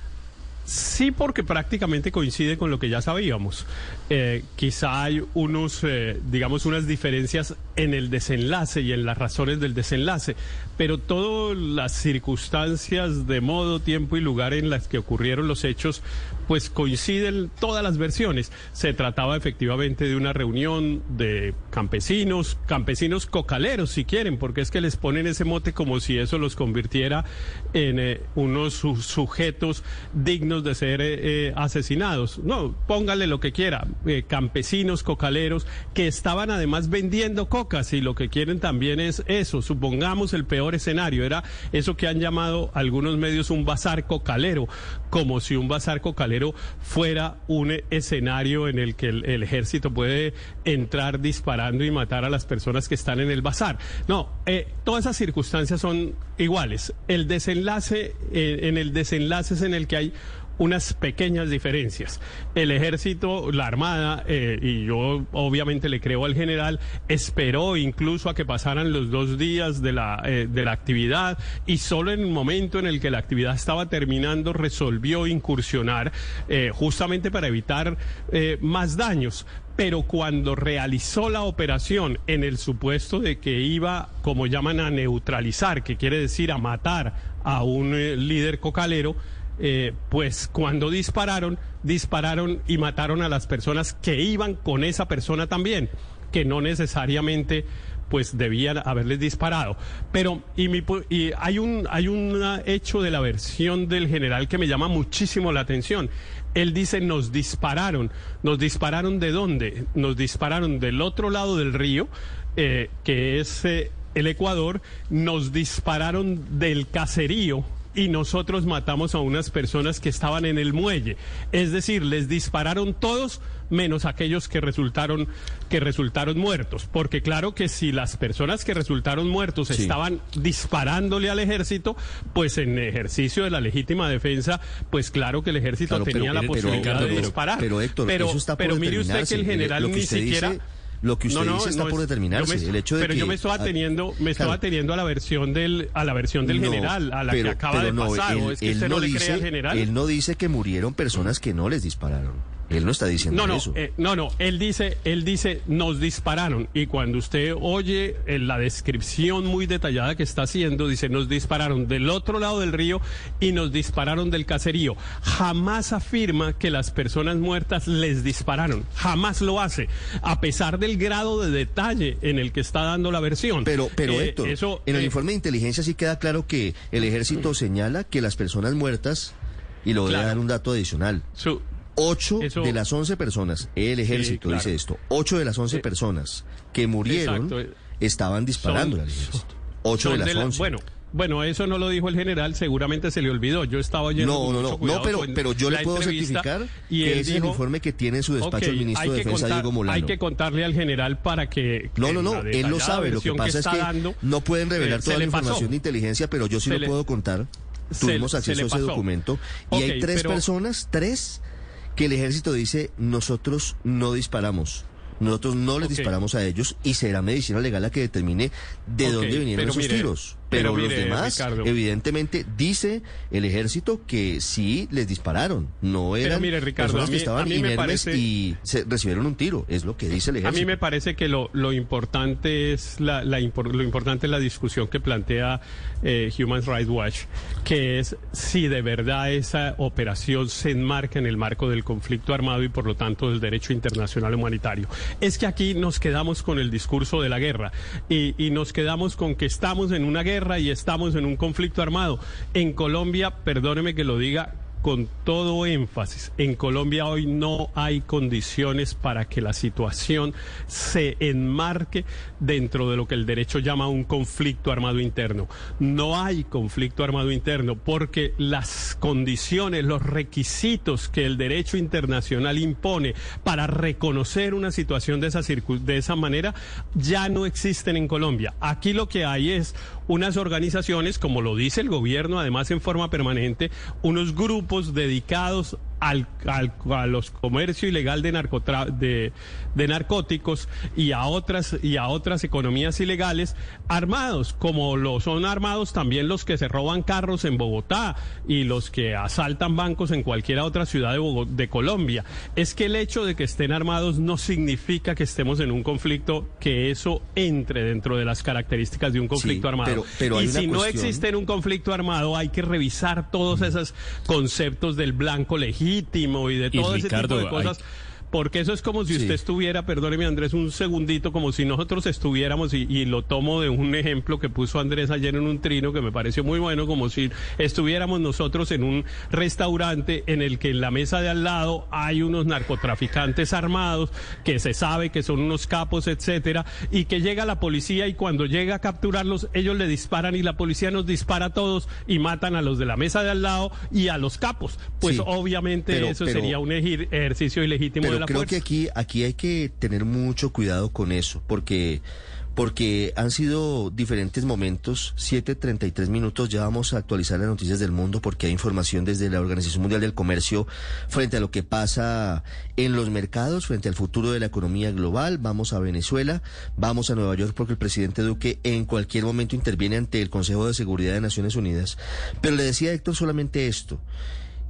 [0.64, 3.66] Sí, porque prácticamente coincide con lo que ya sabíamos.
[4.09, 9.61] Eh, quizá hay unos, eh, digamos, unas diferencias en el desenlace y en las razones
[9.61, 10.37] del desenlace,
[10.79, 16.03] pero todas las circunstancias de modo, tiempo y lugar en las que ocurrieron los hechos,
[16.47, 18.53] pues coinciden todas las versiones.
[18.73, 24.81] Se trataba efectivamente de una reunión de campesinos, campesinos cocaleros, si quieren, porque es que
[24.81, 27.25] les ponen ese mote como si eso los convirtiera
[27.73, 29.83] en eh, unos su- sujetos
[30.13, 31.19] dignos de ser eh,
[31.49, 32.39] eh, asesinados.
[32.39, 33.87] No, póngale lo que quiera.
[34.29, 39.63] campesinos cocaleros que estaban además vendiendo cocas y lo que quieren también es eso.
[39.63, 41.25] Supongamos el peor escenario.
[41.25, 44.67] Era eso que han llamado algunos medios un bazar cocalero,
[45.11, 46.34] como si un bazar cocalero
[46.80, 52.30] fuera un escenario en el que el, el ejército puede entrar disparando y matar a
[52.30, 53.78] las personas que están en el bazar.
[54.09, 56.93] No, eh, todas esas circunstancias son iguales.
[57.09, 60.12] El desenlace, eh, en el desenlace es en el que hay
[60.59, 62.21] unas pequeñas diferencias.
[62.55, 68.35] El ejército, la armada, eh, y yo obviamente le creo al general, esperó incluso a
[68.35, 72.27] que pasaran los dos días de la, eh, de la actividad y solo en el
[72.29, 76.13] momento en el que la actividad estaba terminando resolvió incursionar
[76.49, 77.97] eh, justamente para evitar
[78.33, 79.47] eh, más daños
[79.77, 85.83] pero cuando realizó la operación en el supuesto de que iba, como llaman, a neutralizar,
[85.83, 89.17] que quiere decir a matar a un líder cocalero,
[89.59, 95.47] eh, pues cuando dispararon, dispararon y mataron a las personas que iban con esa persona
[95.47, 95.91] también,
[96.33, 97.65] que no necesariamente
[98.09, 99.77] pues debían haberles disparado.
[100.13, 104.59] Pero y, mi y hay un hay un hecho de la versión del general que
[104.59, 106.11] me llama muchísimo la atención.
[106.55, 108.11] Él dice nos dispararon,
[108.43, 109.85] nos dispararon de dónde?
[109.95, 112.09] Nos dispararon del otro lado del río,
[112.57, 114.81] eh, que es eh, el Ecuador,
[115.11, 117.65] nos dispararon del caserío
[117.95, 121.17] y nosotros matamos a unas personas que estaban en el muelle.
[121.53, 123.41] Es decir, les dispararon todos
[123.71, 125.27] menos aquellos que resultaron
[125.71, 129.83] que resultaron muertos, porque claro que si las personas que resultaron muertos Sí.
[129.83, 131.97] estaban disparándole al ejército,
[132.35, 136.35] pues en ejercicio de la legítima defensa, pues claro que el ejército Claro, tenía pero-
[136.35, 137.59] la pero- posibilidad de disparar.
[137.59, 140.63] Pero Héctor, pero, eso está por pero mire usted que el general ni siquiera dice-
[141.05, 142.57] lo que usted No, no, dice está no por es- determinarse.
[142.59, 144.61] me- el hecho de pero que yo me estaba ah, teniendo, me estaba claro.
[144.61, 147.85] teniendo a la versión del, a la versión del general, a la pero- que acaba
[147.85, 148.33] de pasar.
[148.37, 149.79] él- ¿O es que él usted no, le dice, cree al general?
[149.79, 152.33] Él no dice que murieron personas que no les dispararon.
[152.71, 153.73] Él no está diciendo No, no, eso.
[153.77, 154.29] eh, no, no.
[154.39, 156.69] Él dice, él dice, nos dispararon.
[156.73, 161.89] Y cuando usted oye eh, la descripción muy detallada que está haciendo, dice, nos dispararon
[161.89, 163.01] del otro lado del río
[163.39, 164.97] y nos dispararon del caserío.
[165.23, 168.85] Jamás afirma que las personas muertas les dispararon.
[168.95, 169.89] Jamás lo hace,
[170.23, 173.65] a pesar del grado de detalle en el que está dando la versión.
[173.65, 176.75] Pero, pero Eh, Héctor, eso, en el eh, informe de inteligencia sí queda claro que
[176.93, 179.35] el ejército señala que las personas muertas,
[179.85, 181.61] y le voy a dar un dato adicional, su-
[181.97, 184.57] ocho Eso- de las once personas, el ejército claro.
[184.59, 189.47] dice esto, ocho de las once Eh, personas que murieron exacto, estaban disparando al ejército.
[189.83, 190.59] Ocho de las la- once.
[190.59, 190.79] bueno,
[191.13, 193.63] bueno, eso no lo dijo el general, seguramente se le olvidó.
[193.65, 196.67] Yo estaba oyendo No, no, mucho no, no, pero, pero yo le la puedo certificar
[196.91, 199.25] y que es el informe que tiene en su despacho Ok, el ministro de que
[199.25, 199.95] Defensa, contar- Diego Molano.
[199.95, 203.11] Hay que contarle al general para que No, no, no, la él lo sabe.
[203.13, 205.37] Lo que pasa es está que dando, no pueden revelar eh, se toda la pasó.
[205.39, 207.47] información de inteligencia, pero yo sí Se lo le- puedo contar.
[207.93, 209.39] se- Tuvimos se acceso le a ese documento.
[209.69, 211.43] Ok, y hay tres pero- personas, tres,
[211.95, 214.85] que el ejército dice, nosotros no disparamos.
[215.21, 218.51] Nosotros no les disparamos a ellos y será medicina legal la que determine
[218.87, 220.37] de dónde vinieron esos mire, tiros.
[220.51, 221.65] Pero Pero, los demás, Ricardo.
[221.67, 225.69] evidentemente, dice el ejército que sí les dispararon.
[225.83, 228.85] No Pero eran mire, Ricardo, personas a que mí- estaban a inermes parece- y se
[228.85, 229.65] recibieron un tiro.
[229.69, 230.61] Es lo que dice el A ejército.
[230.61, 234.89] mí me parece que lo, lo importante es la, la lo importante es la discusión
[234.89, 235.61] que plantea
[236.03, 237.17] eh, Human Rights Watch,
[237.65, 242.63] que es si de verdad esa operación se enmarca en el marco del conflicto armado
[242.63, 244.87] y por lo tanto del derecho internacional humanitario.
[245.21, 247.73] Es que aquí nos quedamos con el discurso de la guerra
[248.09, 251.80] y, y nos quedamos con que estamos en una guerra y estamos en un conflicto
[251.80, 252.18] armado.
[252.55, 254.53] En Colombia, perdóneme que lo diga,
[254.85, 260.35] con todo énfasis, en Colombia hoy no hay condiciones para que la situación
[260.66, 262.05] se enmarque
[262.39, 265.49] dentro de lo que el derecho llama un conflicto armado interno.
[265.78, 273.14] No hay conflicto armado interno porque las condiciones, los requisitos que el derecho internacional impone
[273.43, 276.55] para reconocer una situación de esa, de esa manera
[276.95, 278.53] ya no existen en Colombia.
[278.61, 279.74] Aquí lo que hay es
[280.09, 283.71] unas organizaciones, como lo dice el gobierno, además en forma permanente,
[284.03, 286.27] unos grupos dedicados al,
[286.91, 289.33] a los comercio ilegal de, de,
[289.75, 293.57] de, narcóticos y a otras y a otras economías ilegales
[293.89, 298.17] armados como lo son armados también los que se roban carros en Bogotá
[298.47, 302.25] y los que asaltan bancos en cualquier otra ciudad de, de Colombia.
[302.57, 306.49] Es que el hecho de que estén armados no significa que estemos en un conflicto
[306.61, 310.05] que eso entre dentro de las características de un conflicto armado.
[310.19, 313.95] pero, y si no existe en un conflicto armado hay que revisar todos esos
[314.27, 315.59] conceptos del blanco
[316.51, 317.79] y de todo ese tipo de cosas.
[318.35, 322.74] Porque eso es como si usted estuviera, perdóneme Andrés, un segundito, como si nosotros estuviéramos,
[322.74, 326.11] y, lo tomo de un ejemplo que puso Andrés ayer en un trino que me
[326.11, 330.91] pareció muy bueno, como si estuviéramos nosotros en un restaurante en el que en la
[330.91, 334.11] mesa de al lado hay unos narcotraficantes armados
[334.43, 338.47] que se sabe que son unos capos, etcétera, y que llega la policía y cuando
[338.47, 342.57] llega a capturarlos, ellos le disparan y la policía nos dispara a todos y matan
[342.57, 344.80] a los de la mesa de al lado y a los capos.
[344.99, 349.70] Pues obviamente eso sería un ejercicio ilegítimo de la creo que aquí, aquí hay que
[349.79, 352.03] tener mucho cuidado con eso, porque
[352.55, 358.20] porque han sido diferentes momentos, 7.33 minutos, ya vamos a actualizar las noticias del mundo
[358.20, 360.66] porque hay información desde la Organización Mundial del Comercio
[361.09, 362.45] frente a lo que pasa
[362.77, 366.43] en los mercados, frente al futuro de la economía global, vamos a Venezuela,
[366.77, 370.66] vamos a Nueva York porque el presidente Duque en cualquier momento interviene ante el Consejo
[370.66, 371.99] de Seguridad de Naciones Unidas.
[372.41, 374.01] Pero le decía a Héctor solamente esto,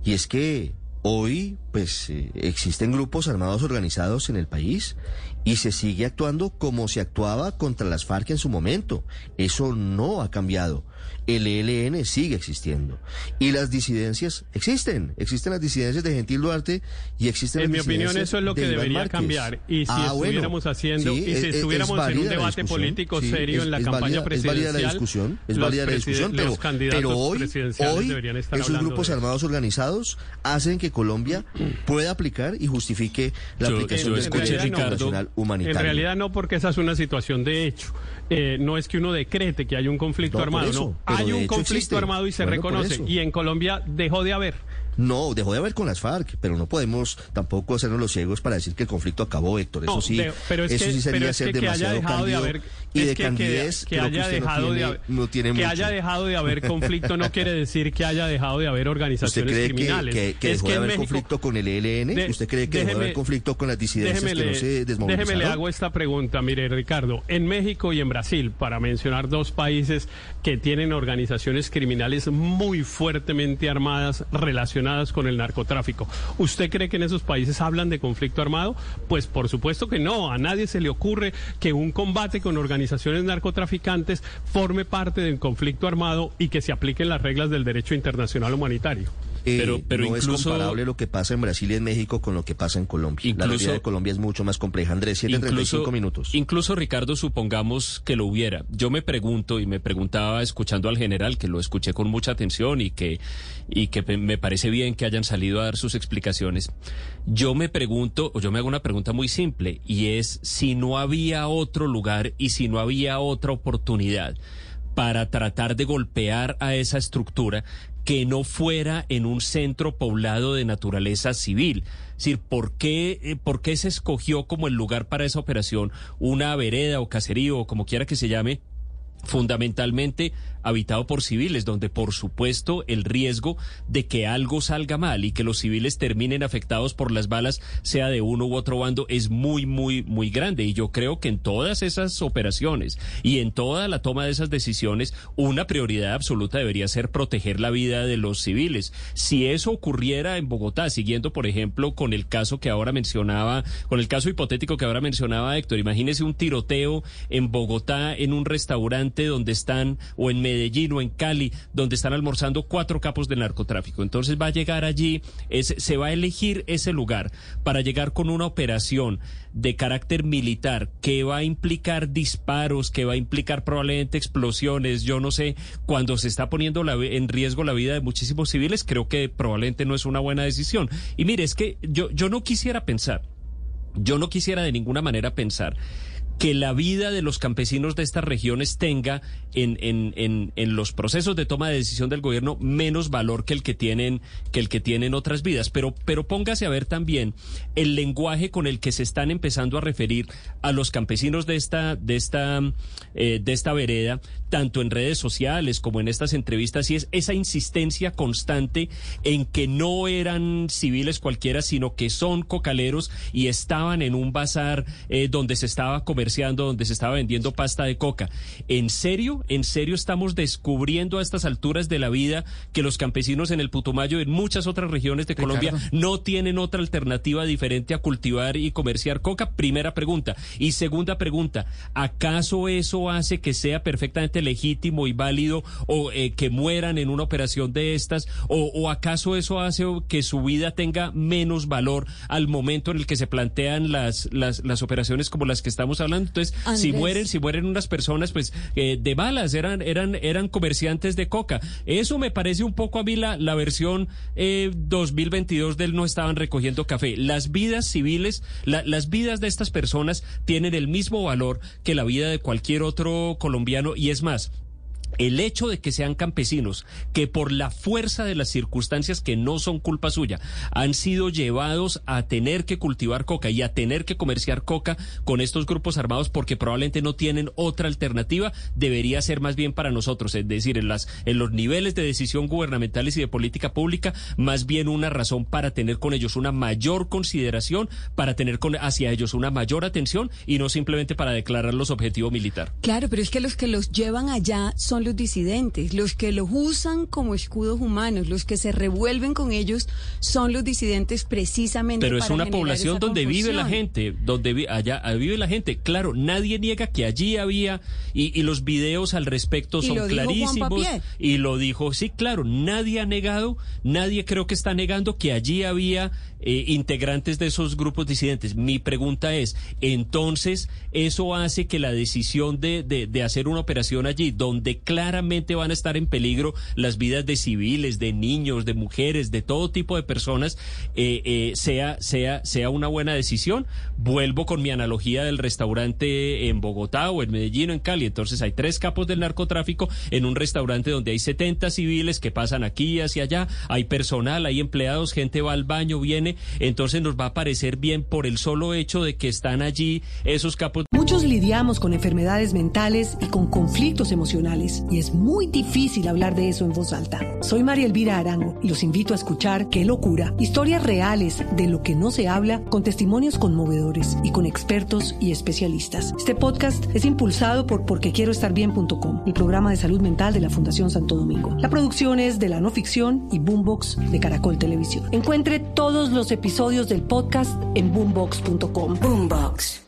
[0.04, 0.72] y es que
[1.06, 4.96] Hoy, pues, eh, existen grupos armados organizados en el país
[5.44, 9.04] y se sigue actuando como se actuaba contra las FARC en su momento.
[9.36, 10.82] Eso no ha cambiado
[11.26, 12.98] el ELN sigue existiendo.
[13.38, 15.14] Y las disidencias existen.
[15.16, 16.82] Existen las disidencias de Gentil Duarte
[17.18, 19.60] y existen en las mi opinión, eso es lo que debería cambiar.
[19.68, 23.80] Y si ah, estuviéramos haciendo, y si estuviéramos en un debate político serio en la
[23.80, 24.56] campaña presidencial.
[24.56, 26.56] Es válida la discusión, es válida la discusión, pero,
[26.90, 27.42] pero hoy,
[27.78, 28.14] hoy
[28.52, 31.44] esos grupos armados organizados hacen que Colombia
[31.86, 35.78] pueda aplicar y justifique la aplicación del derecho internacional humanitario.
[35.78, 37.92] En realidad no, porque esa es una situación de hecho.
[38.30, 40.93] Eh, no es que uno decrete que hay un conflicto armado, no.
[41.06, 43.02] Hay un conflicto armado y se reconoce.
[43.06, 44.54] Y en Colombia dejó de haber.
[44.96, 48.56] No, dejó de haber con las FARC, pero no podemos tampoco hacernos los ciegos para
[48.56, 49.84] decir que el conflicto acabó, Héctor.
[49.84, 54.28] Eso sí, pero eso sí sería ser demasiado de haber, y de candidez que, haya
[54.28, 58.04] dejado de haber, no tiene que haya dejado de haber conflicto no quiere decir que
[58.04, 60.14] haya dejado de haber organizaciones ¿Usted cree criminales.
[60.14, 62.30] Que, que, dejó de haber conflicto con el ELN?
[62.30, 65.08] ¿Usted cree que dejó de haber conflicto con las disidencias que no se desmovilizaron?
[65.08, 69.50] Déjeme le hago esta pregunta, mire Ricardo, en México y en Brasil, para mencionar dos
[69.50, 70.08] países
[70.42, 76.06] que tienen organizaciones criminales muy fuertemente armadas relacionadas con el narcotráfico tráfico.
[76.38, 78.76] ¿Usted cree que en esos países hablan de conflicto armado?
[79.08, 80.30] Pues por supuesto que no.
[80.30, 85.88] A nadie se le ocurre que un combate con organizaciones narcotraficantes forme parte del conflicto
[85.88, 89.10] armado y que se apliquen las reglas del derecho internacional humanitario.
[89.46, 92.20] Eh, pero, pero no incluso, es comparable lo que pasa en Brasil y en México
[92.22, 93.34] con lo que pasa en Colombia.
[93.36, 94.92] la realidad de Colombia es mucho más compleja.
[94.92, 96.34] Andrés, 7.35 minutos.
[96.34, 98.64] Incluso, Ricardo, supongamos que lo hubiera.
[98.70, 102.80] Yo me pregunto y me preguntaba escuchando al general, que lo escuché con mucha atención
[102.80, 103.20] y que,
[103.68, 106.70] y que me parece bien que hayan salido a dar sus explicaciones.
[107.26, 110.98] Yo me pregunto, o yo me hago una pregunta muy simple, y es si no
[110.98, 114.36] había otro lugar y si no había otra oportunidad
[114.94, 117.64] para tratar de golpear a esa estructura
[118.04, 121.84] que no fuera en un centro poblado de naturaleza civil.
[122.10, 125.90] Es decir, ¿por qué, eh, ¿por qué se escogió como el lugar para esa operación
[126.18, 128.60] una vereda o caserío o como quiera que se llame?
[129.24, 130.32] Fundamentalmente
[130.64, 133.56] habitado por civiles, donde por supuesto el riesgo
[133.86, 138.08] de que algo salga mal y que los civiles terminen afectados por las balas, sea
[138.08, 140.64] de uno u otro bando, es muy, muy, muy grande.
[140.64, 144.50] Y yo creo que en todas esas operaciones y en toda la toma de esas
[144.50, 148.92] decisiones, una prioridad absoluta debería ser proteger la vida de los civiles.
[149.12, 154.00] Si eso ocurriera en Bogotá, siguiendo por ejemplo con el caso que ahora mencionaba, con
[154.00, 159.13] el caso hipotético que ahora mencionaba Héctor, imagínese un tiroteo en Bogotá en un restaurante
[159.22, 164.02] donde están, o en Medellín o en Cali, donde están almorzando cuatro capos del narcotráfico.
[164.02, 165.22] Entonces va a llegar allí,
[165.60, 167.30] se va a elegir ese lugar
[167.62, 169.20] para llegar con una operación
[169.52, 175.20] de carácter militar que va a implicar disparos, que va a implicar probablemente explosiones, yo
[175.20, 175.54] no sé,
[175.86, 179.94] cuando se está poniendo en riesgo la vida de muchísimos civiles, creo que probablemente no
[179.94, 180.90] es una buena decisión.
[181.16, 183.22] Y mire, es que yo, yo no quisiera pensar,
[183.94, 185.76] yo no quisiera de ninguna manera pensar
[186.38, 189.22] que la vida de los campesinos de estas regiones tenga
[189.54, 193.54] en, en, en, en, los procesos de toma de decisión del gobierno menos valor que
[193.54, 194.20] el que tienen
[194.50, 195.70] que el que tienen otras vidas.
[195.70, 197.34] Pero pero póngase a ver también
[197.76, 200.26] el lenguaje con el que se están empezando a referir
[200.62, 202.60] a los campesinos de esta de esta
[203.14, 204.20] eh, de esta vereda
[204.54, 208.88] tanto en redes sociales como en estas entrevistas y es esa insistencia constante
[209.24, 214.84] en que no eran civiles cualquiera sino que son cocaleros y estaban en un bazar
[215.08, 218.30] eh, donde se estaba comerciando donde se estaba vendiendo pasta de coca.
[218.68, 219.44] ¿En serio?
[219.48, 223.70] ¿En serio estamos descubriendo a estas alturas de la vida que los campesinos en el
[223.70, 228.56] Putumayo y en muchas otras regiones de Colombia no tienen otra alternativa diferente a cultivar
[228.56, 229.50] y comerciar coca?
[229.50, 230.36] Primera pregunta.
[230.60, 236.50] Y segunda pregunta, ¿acaso eso hace que sea perfectamente legítimo y válido o eh, que
[236.50, 238.28] mueran en una operación de estas?
[238.48, 243.06] O, ¿O acaso eso hace que su vida tenga menos valor al momento en el
[243.06, 246.28] que se plantean las, las, las operaciones como las que estamos hablando?
[246.28, 251.16] Entonces, si mueren, si mueren unas personas, pues eh, de balas, eran, eran, eran comerciantes
[251.16, 251.60] de coca.
[251.86, 256.36] Eso me parece un poco a mí la, la versión eh, 2022 del no estaban
[256.36, 257.16] recogiendo café.
[257.16, 262.28] Las vidas civiles, las vidas de estas personas tienen el mismo valor que la vida
[262.28, 264.50] de cualquier otro colombiano y es más, Yes.
[265.18, 269.58] El hecho de que sean campesinos, que por la fuerza de las circunstancias que no
[269.58, 270.40] son culpa suya,
[270.70, 275.40] han sido llevados a tener que cultivar coca y a tener que comerciar coca con
[275.40, 280.34] estos grupos armados porque probablemente no tienen otra alternativa, debería ser más bien para nosotros,
[280.34, 284.66] es decir, en las en los niveles de decisión gubernamentales y de política pública, más
[284.66, 289.34] bien una razón para tener con ellos una mayor consideración, para tener con hacia ellos
[289.34, 292.72] una mayor atención y no simplemente para declararlos objetivo militar.
[292.80, 296.48] Claro, pero es que los que los llevan allá son los disidentes, los que los
[296.50, 299.88] usan como escudos humanos, los que se revuelven con ellos
[300.20, 302.06] son los disidentes precisamente.
[302.06, 305.78] Pero es una población donde vive la gente, donde allá vive la gente.
[305.78, 307.80] Claro, nadie niega que allí había
[308.12, 310.86] y, los videos al respecto son clarísimos.
[311.18, 315.62] Y lo dijo, sí, claro, nadie ha negado, nadie creo que está negando que allí
[315.62, 316.12] había
[316.46, 318.54] eh, integrantes de esos grupos disidentes.
[318.54, 324.30] Mi pregunta es, entonces, ¿eso hace que la decisión de, de, hacer una operación allí,
[324.30, 329.30] donde claramente van a estar en peligro las vidas de civiles, de niños, de mujeres,
[329.30, 330.58] de todo tipo de personas,
[330.94, 333.66] eh, eh, sea, sea, sea una buena decisión?
[333.96, 338.04] Vuelvo con mi analogía del restaurante en Bogotá o en Medellín o en Cali.
[338.04, 342.64] Entonces, hay tres capos del narcotráfico en un restaurante donde hay 70 civiles que pasan
[342.64, 347.26] aquí hacia allá, hay personal, hay empleados, gente va al baño, viene entonces nos va
[347.26, 350.84] a parecer bien por el solo hecho de que están allí esos capos.
[350.92, 356.48] Muchos lidiamos con enfermedades mentales y con conflictos emocionales y es muy difícil hablar de
[356.48, 357.20] eso en voz alta.
[357.42, 361.82] Soy María Elvira Arango y los invito a escuchar Qué locura, historias reales de lo
[361.82, 366.14] que no se habla con testimonios conmovedores y con expertos y especialistas.
[366.16, 371.16] Este podcast es impulsado por porquequieroestarbien.com, el programa de salud mental de la Fundación Santo
[371.16, 371.54] Domingo.
[371.58, 375.08] La producción es de la no ficción y Boombox de Caracol Televisión.
[375.12, 378.98] Encuentre todos episodios del podcast en boombox.com.
[379.00, 379.82] Boombox.